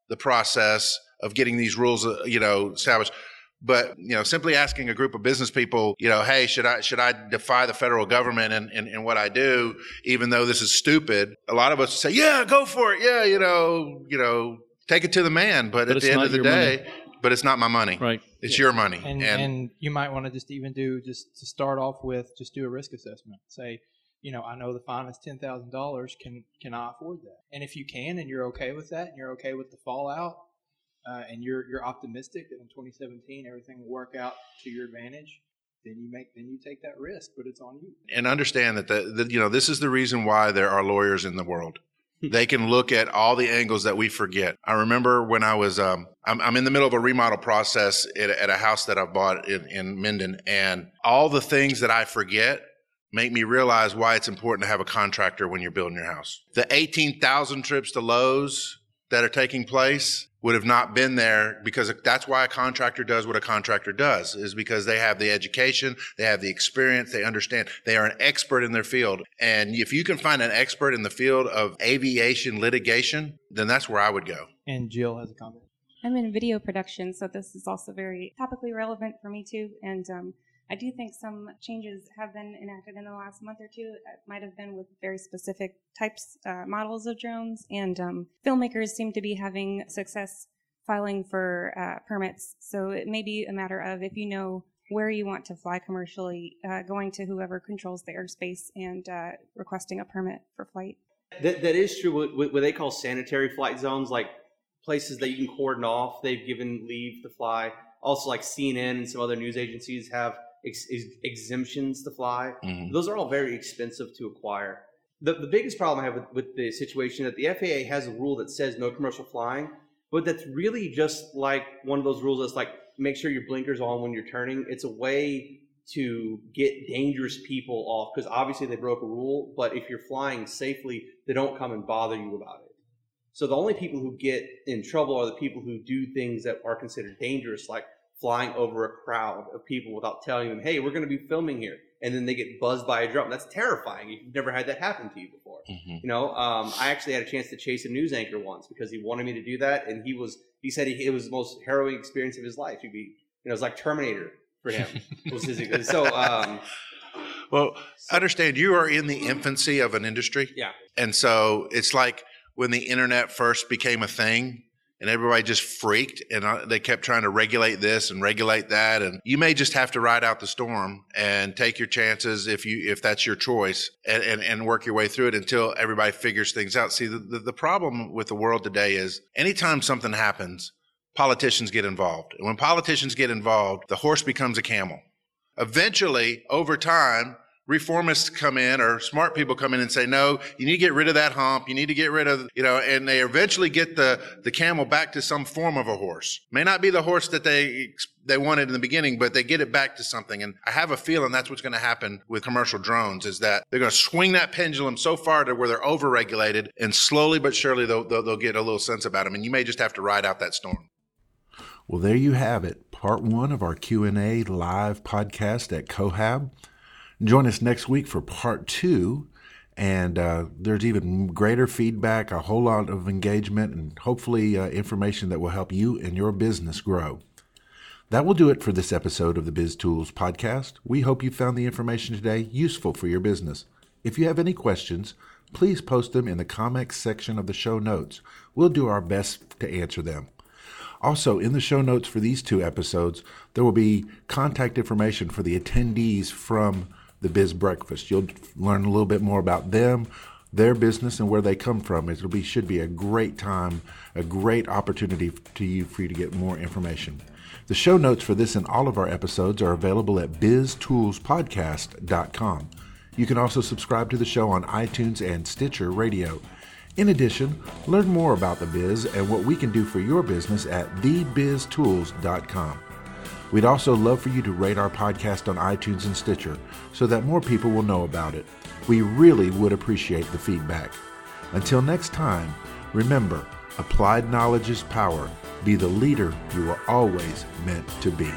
the 0.08 0.16
process 0.16 0.98
of 1.22 1.34
getting 1.34 1.58
these 1.58 1.76
rules, 1.76 2.06
uh, 2.06 2.22
you 2.24 2.40
know, 2.40 2.72
established. 2.72 3.12
But 3.60 3.98
you 3.98 4.14
know, 4.14 4.22
simply 4.22 4.56
asking 4.56 4.88
a 4.88 4.94
group 4.94 5.14
of 5.14 5.22
business 5.22 5.50
people, 5.50 5.94
you 5.98 6.08
know, 6.08 6.22
hey, 6.22 6.46
should 6.46 6.64
I 6.64 6.80
should 6.80 6.98
I 6.98 7.12
defy 7.28 7.66
the 7.66 7.74
federal 7.74 8.06
government 8.06 8.54
in, 8.54 8.70
in, 8.70 8.88
in 8.88 9.04
what 9.04 9.18
I 9.18 9.28
do, 9.28 9.76
even 10.06 10.30
though 10.30 10.46
this 10.46 10.62
is 10.62 10.74
stupid? 10.74 11.34
A 11.50 11.54
lot 11.54 11.70
of 11.70 11.80
us 11.80 11.92
say, 12.00 12.12
yeah, 12.12 12.46
go 12.48 12.64
for 12.64 12.94
it, 12.94 13.02
yeah, 13.02 13.24
you 13.24 13.38
know, 13.38 14.06
you 14.08 14.16
know, 14.16 14.56
take 14.88 15.04
it 15.04 15.12
to 15.12 15.22
the 15.22 15.28
man. 15.28 15.66
But, 15.66 15.86
But 15.86 15.90
at 15.90 15.96
it's 15.98 16.06
the 16.06 16.12
end 16.12 16.20
not 16.20 16.26
of 16.28 16.32
the 16.32 16.38
your 16.38 16.44
day, 16.44 16.90
but 17.20 17.32
it's 17.32 17.44
not 17.44 17.58
my 17.58 17.68
money. 17.68 17.98
Right. 18.00 18.22
It's 18.40 18.58
your 18.58 18.72
money. 18.72 19.02
and, 19.04 19.22
and 19.22 19.70
you 19.80 19.90
might 19.90 20.10
want 20.10 20.24
to 20.24 20.30
just 20.30 20.50
even 20.50 20.72
do 20.72 21.02
just 21.02 21.36
to 21.40 21.44
start 21.46 21.78
off 21.78 22.02
with 22.02 22.30
just 22.38 22.54
do 22.54 22.64
a 22.64 22.70
risk 22.70 22.94
assessment 22.94 23.42
say 23.48 23.80
you 24.22 24.32
know 24.32 24.42
i 24.42 24.54
know 24.56 24.72
the 24.72 24.80
fine 24.80 25.06
is 25.06 25.18
$10000 25.26 26.10
can 26.20 26.44
can 26.60 26.74
i 26.74 26.90
afford 26.90 27.18
that? 27.22 27.38
And 27.52 27.62
if 27.62 27.76
you 27.76 27.84
can 27.84 28.18
and 28.18 28.28
you're 28.28 28.46
okay 28.46 28.72
with 28.72 28.90
that 28.90 29.08
and 29.08 29.16
you're 29.16 29.32
okay 29.32 29.54
with 29.54 29.70
the 29.70 29.76
fallout 29.84 30.36
uh, 31.06 31.22
and 31.28 31.42
you're 31.42 31.68
you're 31.68 31.84
optimistic 31.84 32.48
that 32.50 32.56
in 32.60 32.68
2017 32.68 33.46
everything 33.46 33.80
will 33.80 33.90
work 33.90 34.14
out 34.18 34.34
to 34.62 34.70
your 34.70 34.86
advantage 34.86 35.40
then 35.84 35.96
you 35.98 36.08
make 36.10 36.32
then 36.36 36.46
you 36.46 36.58
take 36.64 36.80
that 36.82 36.98
risk 36.98 37.30
but 37.36 37.46
it's 37.46 37.60
on 37.60 37.80
you. 37.82 37.92
And 38.14 38.26
understand 38.26 38.78
that 38.78 38.86
the, 38.88 39.12
the 39.16 39.30
you 39.32 39.40
know 39.40 39.48
this 39.48 39.68
is 39.68 39.80
the 39.80 39.90
reason 39.90 40.24
why 40.24 40.52
there 40.52 40.70
are 40.70 40.84
lawyers 40.84 41.24
in 41.24 41.36
the 41.36 41.44
world. 41.44 41.78
They 42.24 42.46
can 42.46 42.68
look 42.68 42.92
at 42.92 43.08
all 43.08 43.34
the 43.34 43.48
angles 43.48 43.82
that 43.82 43.96
we 43.96 44.08
forget. 44.08 44.54
I 44.64 44.74
remember 44.74 45.24
when 45.24 45.42
i 45.42 45.56
was 45.56 45.80
um, 45.80 46.06
I'm, 46.24 46.40
I'm 46.40 46.56
in 46.56 46.62
the 46.62 46.70
middle 46.70 46.86
of 46.86 46.94
a 46.94 47.00
remodel 47.00 47.38
process 47.38 48.06
at, 48.16 48.30
a- 48.30 48.40
at 48.40 48.48
a 48.48 48.56
house 48.56 48.84
that 48.84 48.96
i 48.96 49.04
bought 49.04 49.48
in, 49.48 49.66
in 49.68 50.00
minden 50.00 50.38
and 50.46 50.86
all 51.02 51.28
the 51.28 51.40
things 51.40 51.80
that 51.80 51.90
i 51.90 52.04
forget 52.04 52.62
make 53.12 53.32
me 53.32 53.42
realize 53.44 53.94
why 53.94 54.14
it's 54.14 54.28
important 54.28 54.62
to 54.64 54.68
have 54.68 54.80
a 54.80 54.84
contractor 54.84 55.46
when 55.48 55.60
you're 55.60 55.70
building 55.70 55.96
your 55.96 56.12
house 56.12 56.42
the 56.54 56.66
18000 56.72 57.62
trips 57.62 57.92
to 57.92 58.00
Lowe's 58.00 58.78
that 59.10 59.24
are 59.24 59.28
taking 59.28 59.64
place 59.64 60.28
would 60.40 60.54
have 60.54 60.64
not 60.64 60.94
been 60.94 61.14
there 61.14 61.60
because 61.64 61.92
that's 62.02 62.26
why 62.26 62.44
a 62.44 62.48
contractor 62.48 63.04
does 63.04 63.26
what 63.26 63.36
a 63.36 63.40
contractor 63.40 63.92
does 63.92 64.34
is 64.34 64.54
because 64.54 64.86
they 64.86 64.98
have 64.98 65.18
the 65.18 65.30
education, 65.30 65.94
they 66.18 66.24
have 66.24 66.40
the 66.40 66.50
experience, 66.50 67.12
they 67.12 67.22
understand, 67.22 67.68
they 67.86 67.96
are 67.96 68.06
an 68.06 68.16
expert 68.18 68.64
in 68.64 68.72
their 68.72 68.82
field. 68.82 69.22
And 69.38 69.74
if 69.74 69.92
you 69.92 70.02
can 70.02 70.18
find 70.18 70.42
an 70.42 70.50
expert 70.50 70.94
in 70.94 71.02
the 71.02 71.10
field 71.10 71.46
of 71.46 71.76
aviation 71.80 72.58
litigation, 72.58 73.38
then 73.50 73.68
that's 73.68 73.88
where 73.88 74.00
I 74.00 74.10
would 74.10 74.26
go. 74.26 74.46
and 74.66 74.90
jill 74.90 75.18
has 75.18 75.30
a 75.30 75.34
comment 75.34 75.62
I'm 76.04 76.16
in 76.16 76.32
video 76.32 76.58
production, 76.58 77.14
so 77.14 77.28
this 77.28 77.54
is 77.54 77.68
also 77.68 77.92
very 77.92 78.34
topically 78.40 78.74
relevant 78.74 79.16
for 79.22 79.28
me 79.28 79.44
too. 79.48 79.70
And 79.82 80.08
um, 80.10 80.34
I 80.72 80.74
do 80.74 80.90
think 80.90 81.12
some 81.12 81.50
changes 81.60 82.08
have 82.16 82.32
been 82.32 82.56
enacted 82.62 82.96
in 82.96 83.04
the 83.04 83.12
last 83.12 83.42
month 83.42 83.58
or 83.60 83.68
two. 83.68 83.92
It 83.94 84.20
might 84.26 84.42
have 84.42 84.56
been 84.56 84.74
with 84.74 84.86
very 85.02 85.18
specific 85.18 85.74
types, 85.98 86.38
uh, 86.46 86.64
models 86.66 87.04
of 87.04 87.20
drones, 87.20 87.66
and 87.70 88.00
um, 88.00 88.26
filmmakers 88.46 88.88
seem 88.88 89.12
to 89.12 89.20
be 89.20 89.34
having 89.34 89.84
success 89.88 90.46
filing 90.86 91.24
for 91.24 91.74
uh, 91.76 91.98
permits. 92.08 92.56
So 92.58 92.88
it 92.88 93.06
may 93.06 93.22
be 93.22 93.44
a 93.44 93.52
matter 93.52 93.80
of 93.80 94.02
if 94.02 94.16
you 94.16 94.24
know 94.24 94.64
where 94.88 95.10
you 95.10 95.26
want 95.26 95.44
to 95.46 95.56
fly 95.56 95.78
commercially, 95.78 96.56
uh, 96.66 96.80
going 96.88 97.12
to 97.12 97.26
whoever 97.26 97.60
controls 97.60 98.02
the 98.04 98.12
airspace 98.12 98.70
and 98.74 99.06
uh, 99.10 99.32
requesting 99.54 100.00
a 100.00 100.06
permit 100.06 100.40
for 100.56 100.64
flight. 100.64 100.96
That, 101.42 101.60
that 101.60 101.76
is 101.76 101.98
true. 102.00 102.14
What, 102.14 102.34
what 102.34 102.50
what 102.54 102.60
they 102.60 102.72
call 102.72 102.90
sanitary 102.90 103.50
flight 103.50 103.78
zones, 103.78 104.08
like 104.08 104.30
places 104.86 105.18
that 105.18 105.28
you 105.28 105.46
can 105.46 105.54
cordon 105.54 105.84
off, 105.84 106.22
they've 106.22 106.46
given 106.46 106.86
leave 106.88 107.22
to 107.24 107.28
fly. 107.28 107.74
Also, 108.02 108.30
like 108.30 108.40
CNN 108.40 108.92
and 108.92 109.08
some 109.08 109.20
other 109.20 109.36
news 109.36 109.58
agencies 109.58 110.10
have 110.10 110.34
ex- 110.64 110.86
ex- 110.90 111.04
exemptions 111.22 112.02
to 112.04 112.10
fly. 112.10 112.54
Mhm. 112.64 112.92
Those 112.92 113.08
are 113.08 113.16
all 113.16 113.28
very 113.28 113.54
expensive 113.54 114.14
to 114.18 114.26
acquire. 114.26 114.84
The, 115.20 115.34
the 115.34 115.46
biggest 115.46 115.78
problem 115.78 116.00
I 116.00 116.04
have 116.04 116.14
with, 116.14 116.32
with 116.32 116.56
the 116.56 116.72
situation 116.72 117.24
that 117.24 117.36
the 117.36 117.46
FAA 117.46 117.88
has 117.88 118.06
a 118.06 118.10
rule 118.10 118.36
that 118.36 118.50
says 118.50 118.78
no 118.78 118.90
commercial 118.90 119.24
flying, 119.24 119.70
but 120.10 120.24
that's 120.24 120.46
really 120.46 120.88
just 120.90 121.34
like 121.34 121.64
one 121.84 121.98
of 121.98 122.04
those 122.04 122.22
rules 122.22 122.40
that's 122.40 122.56
like 122.56 122.70
make 122.98 123.16
sure 123.16 123.30
your 123.30 123.46
blinkers 123.46 123.80
on 123.80 124.02
when 124.02 124.12
you're 124.12 124.26
turning. 124.26 124.64
It's 124.68 124.84
a 124.84 124.90
way 124.90 125.60
to 125.92 126.40
get 126.54 126.86
dangerous 126.88 127.38
people 127.46 127.84
off 127.88 128.10
because 128.14 128.30
obviously 128.30 128.66
they 128.66 128.76
broke 128.76 129.02
a 129.02 129.06
rule, 129.06 129.52
but 129.56 129.76
if 129.76 129.88
you're 129.88 129.98
flying 129.98 130.46
safely, 130.46 131.06
they 131.26 131.32
don't 131.32 131.58
come 131.58 131.72
and 131.72 131.86
bother 131.86 132.16
you 132.16 132.36
about 132.36 132.60
it. 132.64 132.72
So 133.32 133.46
the 133.46 133.56
only 133.56 133.74
people 133.74 133.98
who 133.98 134.16
get 134.18 134.48
in 134.66 134.82
trouble 134.82 135.16
are 135.16 135.26
the 135.26 135.32
people 135.32 135.62
who 135.62 135.78
do 135.78 136.06
things 136.12 136.44
that 136.44 136.60
are 136.64 136.76
considered 136.76 137.18
dangerous, 137.18 137.68
like 137.68 137.84
flying 138.22 138.54
over 138.54 138.86
a 138.86 138.88
crowd 139.04 139.44
of 139.54 139.66
people 139.66 139.92
without 139.92 140.22
telling 140.22 140.48
them, 140.48 140.60
"Hey, 140.60 140.78
we're 140.78 140.92
going 140.92 141.02
to 141.02 141.18
be 141.18 141.18
filming 141.28 141.60
here," 141.60 141.76
and 142.00 142.14
then 142.14 142.24
they 142.24 142.34
get 142.34 142.58
buzzed 142.58 142.86
by 142.86 143.02
a 143.02 143.12
drone. 143.12 143.28
That's 143.28 143.44
terrifying. 143.46 144.08
You've 144.08 144.34
never 144.34 144.50
had 144.50 144.66
that 144.68 144.78
happen 144.78 145.10
to 145.10 145.20
you 145.20 145.28
before. 145.30 145.60
Mm-hmm. 145.68 145.96
You 146.02 146.08
know, 146.08 146.32
um, 146.34 146.72
I 146.80 146.90
actually 146.90 147.12
had 147.12 147.24
a 147.24 147.30
chance 147.30 147.50
to 147.50 147.56
chase 147.56 147.84
a 147.84 147.90
news 147.90 148.14
anchor 148.14 148.38
once 148.38 148.66
because 148.66 148.90
he 148.90 149.02
wanted 149.04 149.26
me 149.26 149.34
to 149.34 149.44
do 149.44 149.58
that, 149.58 149.88
and 149.88 150.02
he 150.06 150.14
was 150.14 150.38
he 150.62 150.70
said 150.70 150.86
he, 150.86 151.04
it 151.04 151.10
was 151.10 151.26
the 151.26 151.30
most 151.32 151.58
harrowing 151.66 151.96
experience 151.96 152.38
of 152.38 152.44
his 152.44 152.56
life. 152.56 152.78
He'd 152.80 152.92
be, 152.92 152.98
you 152.98 153.14
know, 153.44 153.50
it 153.50 153.52
was 153.52 153.62
like 153.62 153.76
Terminator 153.76 154.32
for 154.62 154.70
him. 154.70 154.86
was 155.30 155.44
his, 155.44 155.88
so. 155.88 156.06
Um, 156.06 156.60
Well, 157.50 157.76
understand 158.10 158.56
you 158.56 158.74
are 158.74 158.88
in 158.88 159.06
the 159.06 159.26
infancy 159.26 159.80
of 159.80 159.94
an 159.94 160.06
industry. 160.06 160.50
Yeah. 160.56 160.70
And 160.96 161.14
so 161.14 161.68
it's 161.70 161.92
like 161.92 162.24
when 162.54 162.70
the 162.70 162.88
internet 162.88 163.30
first 163.30 163.68
became 163.68 164.02
a 164.02 164.08
thing 164.08 164.62
and 165.02 165.10
everybody 165.10 165.42
just 165.42 165.62
freaked 165.62 166.22
and 166.30 166.70
they 166.70 166.78
kept 166.78 167.02
trying 167.02 167.22
to 167.22 167.28
regulate 167.28 167.80
this 167.80 168.12
and 168.12 168.22
regulate 168.22 168.68
that 168.68 169.02
and 169.02 169.20
you 169.24 169.36
may 169.36 169.52
just 169.52 169.72
have 169.72 169.90
to 169.90 170.00
ride 170.00 170.22
out 170.22 170.38
the 170.38 170.46
storm 170.46 171.04
and 171.16 171.56
take 171.56 171.76
your 171.80 171.88
chances 171.88 172.46
if 172.46 172.64
you 172.64 172.88
if 172.90 173.02
that's 173.02 173.26
your 173.26 173.34
choice 173.34 173.90
and, 174.06 174.22
and, 174.22 174.42
and 174.44 174.64
work 174.64 174.86
your 174.86 174.94
way 174.94 175.08
through 175.08 175.26
it 175.26 175.34
until 175.34 175.74
everybody 175.76 176.12
figures 176.12 176.52
things 176.52 176.76
out. 176.76 176.92
See 176.92 177.08
the, 177.08 177.18
the, 177.18 177.40
the 177.40 177.52
problem 177.52 178.12
with 178.12 178.28
the 178.28 178.36
world 178.36 178.62
today 178.62 178.94
is 178.94 179.20
anytime 179.34 179.82
something 179.82 180.12
happens 180.12 180.72
politicians 181.16 181.72
get 181.72 181.84
involved 181.84 182.34
and 182.38 182.46
when 182.46 182.56
politicians 182.56 183.16
get 183.16 183.28
involved 183.28 183.88
the 183.88 183.96
horse 183.96 184.22
becomes 184.22 184.56
a 184.56 184.62
camel. 184.62 185.00
Eventually 185.58 186.44
over 186.48 186.76
time 186.76 187.36
reformists 187.70 188.32
come 188.32 188.58
in 188.58 188.80
or 188.80 188.98
smart 188.98 189.34
people 189.34 189.54
come 189.54 189.72
in 189.72 189.80
and 189.80 189.90
say 189.90 190.04
no 190.04 190.40
you 190.58 190.66
need 190.66 190.72
to 190.72 190.78
get 190.78 190.92
rid 190.92 191.06
of 191.08 191.14
that 191.14 191.32
hump. 191.32 191.68
You 191.68 191.74
need 191.74 191.86
to 191.86 191.94
get 191.94 192.10
rid 192.10 192.26
of 192.26 192.48
you 192.54 192.62
know 192.62 192.78
and 192.78 193.08
they 193.08 193.20
eventually 193.20 193.70
get 193.70 193.96
the 193.96 194.20
the 194.42 194.50
camel 194.50 194.84
back 194.84 195.12
to 195.12 195.22
some 195.22 195.44
form 195.44 195.76
of 195.76 195.86
a 195.86 195.96
horse. 195.96 196.40
May 196.50 196.64
not 196.64 196.82
be 196.82 196.90
the 196.90 197.02
horse 197.02 197.28
that 197.28 197.44
they 197.44 197.94
they 198.24 198.36
wanted 198.36 198.68
in 198.68 198.72
the 198.72 198.78
beginning 198.78 199.18
but 199.18 199.32
they 199.32 199.42
get 199.42 199.60
it 199.60 199.70
back 199.70 199.96
to 199.96 200.04
something. 200.04 200.42
And 200.42 200.54
i 200.66 200.70
have 200.70 200.90
a 200.90 200.96
feeling 200.96 201.30
that's 201.30 201.50
what's 201.50 201.62
going 201.62 201.72
to 201.72 201.78
happen 201.78 202.20
with 202.28 202.42
commercial 202.42 202.78
drones 202.78 203.26
is 203.26 203.38
that 203.38 203.64
they're 203.70 203.80
going 203.80 203.90
to 203.90 203.96
swing 203.96 204.32
that 204.32 204.52
pendulum 204.52 204.96
so 204.96 205.16
far 205.16 205.44
to 205.44 205.54
where 205.54 205.68
they're 205.68 205.80
overregulated 205.80 206.68
and 206.80 206.94
slowly 206.94 207.38
but 207.38 207.54
surely 207.54 207.86
they'll, 207.86 208.04
they'll, 208.04 208.22
they'll 208.22 208.36
get 208.36 208.56
a 208.56 208.62
little 208.62 208.78
sense 208.78 209.04
about 209.04 209.24
them 209.24 209.34
and 209.34 209.44
you 209.44 209.50
may 209.50 209.62
just 209.62 209.78
have 209.78 209.92
to 209.94 210.02
ride 210.02 210.26
out 210.26 210.40
that 210.40 210.54
storm. 210.54 210.88
Well, 211.86 212.00
there 212.00 212.16
you 212.16 212.32
have 212.32 212.64
it. 212.64 212.90
Part 212.90 213.22
one 213.22 213.52
of 213.52 213.62
our 213.62 213.74
Q&A 213.74 214.44
live 214.44 215.02
podcast 215.04 215.76
at 215.76 215.88
Cohab. 215.88 216.50
Join 217.24 217.46
us 217.46 217.62
next 217.62 217.88
week 217.88 218.08
for 218.08 218.20
part 218.20 218.66
two. 218.66 219.28
And 219.76 220.18
uh, 220.18 220.46
there's 220.58 220.84
even 220.84 221.28
greater 221.28 221.66
feedback, 221.66 222.30
a 222.30 222.40
whole 222.40 222.64
lot 222.64 222.90
of 222.90 223.08
engagement, 223.08 223.74
and 223.74 223.98
hopefully 224.00 224.58
uh, 224.58 224.68
information 224.68 225.28
that 225.30 225.40
will 225.40 225.50
help 225.50 225.72
you 225.72 225.98
and 225.98 226.16
your 226.16 226.32
business 226.32 226.80
grow. 226.80 227.20
That 228.10 228.26
will 228.26 228.34
do 228.34 228.50
it 228.50 228.62
for 228.62 228.72
this 228.72 228.92
episode 228.92 229.38
of 229.38 229.46
the 229.46 229.52
Biz 229.52 229.76
Tools 229.76 230.10
podcast. 230.10 230.74
We 230.84 231.00
hope 231.00 231.22
you 231.22 231.30
found 231.30 231.56
the 231.56 231.64
information 231.64 232.14
today 232.14 232.48
useful 232.50 232.92
for 232.92 233.06
your 233.06 233.20
business. 233.20 233.64
If 234.04 234.18
you 234.18 234.26
have 234.26 234.38
any 234.38 234.52
questions, 234.52 235.14
please 235.54 235.80
post 235.80 236.12
them 236.12 236.28
in 236.28 236.36
the 236.36 236.44
comments 236.44 236.96
section 236.96 237.38
of 237.38 237.46
the 237.46 237.54
show 237.54 237.78
notes. 237.78 238.20
We'll 238.54 238.68
do 238.68 238.88
our 238.88 239.00
best 239.00 239.58
to 239.60 239.72
answer 239.72 240.02
them. 240.02 240.28
Also, 241.00 241.38
in 241.38 241.52
the 241.52 241.60
show 241.60 241.80
notes 241.80 242.06
for 242.06 242.20
these 242.20 242.42
two 242.42 242.62
episodes, 242.62 243.22
there 243.54 243.64
will 243.64 243.72
be 243.72 244.04
contact 244.28 244.76
information 244.76 245.30
for 245.30 245.42
the 245.42 245.58
attendees 245.58 246.30
from 246.30 246.88
the 247.22 247.30
Biz 247.30 247.54
Breakfast. 247.54 248.10
You'll 248.10 248.26
learn 248.56 248.84
a 248.84 248.90
little 248.90 249.06
bit 249.06 249.22
more 249.22 249.40
about 249.40 249.70
them, 249.70 250.06
their 250.52 250.74
business, 250.74 251.18
and 251.18 251.30
where 251.30 251.40
they 251.40 251.56
come 251.56 251.80
from. 251.80 252.10
It'll 252.10 252.28
be 252.28 252.42
should 252.42 252.68
be 252.68 252.80
a 252.80 252.86
great 252.86 253.38
time, 253.38 253.80
a 254.14 254.22
great 254.22 254.68
opportunity 254.68 255.32
to 255.54 255.64
you 255.64 255.84
for 255.84 256.02
you 256.02 256.08
to 256.08 256.14
get 256.14 256.34
more 256.34 256.58
information. 256.58 257.22
The 257.68 257.74
show 257.74 257.96
notes 257.96 258.22
for 258.22 258.34
this 258.34 258.54
and 258.56 258.66
all 258.66 258.88
of 258.88 258.98
our 258.98 259.08
episodes 259.08 259.62
are 259.62 259.72
available 259.72 260.20
at 260.20 260.32
biztoolspodcast.com. 260.32 262.70
You 263.16 263.26
can 263.26 263.38
also 263.38 263.60
subscribe 263.60 264.10
to 264.10 264.16
the 264.16 264.24
show 264.24 264.50
on 264.50 264.64
iTunes 264.64 265.24
and 265.26 265.46
Stitcher 265.46 265.90
Radio. 265.90 266.40
In 266.96 267.10
addition, 267.10 267.62
learn 267.86 268.08
more 268.08 268.32
about 268.34 268.58
the 268.58 268.66
biz 268.66 269.06
and 269.06 269.28
what 269.28 269.44
we 269.44 269.54
can 269.56 269.72
do 269.72 269.84
for 269.84 270.00
your 270.00 270.22
business 270.22 270.66
at 270.66 270.94
thebiztools.com. 270.96 272.78
We'd 273.52 273.66
also 273.66 273.94
love 273.94 274.20
for 274.20 274.30
you 274.30 274.42
to 274.42 274.52
rate 274.52 274.78
our 274.78 274.90
podcast 274.90 275.46
on 275.46 275.56
iTunes 275.56 276.06
and 276.06 276.16
Stitcher 276.16 276.58
so 276.92 277.06
that 277.06 277.24
more 277.24 277.40
people 277.40 277.70
will 277.70 277.82
know 277.82 278.04
about 278.04 278.34
it. 278.34 278.46
We 278.88 279.02
really 279.02 279.50
would 279.50 279.72
appreciate 279.72 280.30
the 280.32 280.38
feedback. 280.38 280.92
Until 281.52 281.82
next 281.82 282.12
time, 282.12 282.54
remember 282.94 283.46
applied 283.78 284.30
knowledge 284.30 284.70
is 284.70 284.82
power. 284.84 285.30
Be 285.64 285.76
the 285.76 285.86
leader 285.86 286.34
you 286.54 286.64
were 286.64 286.80
always 286.88 287.44
meant 287.64 287.86
to 288.00 288.10
be. 288.10 288.30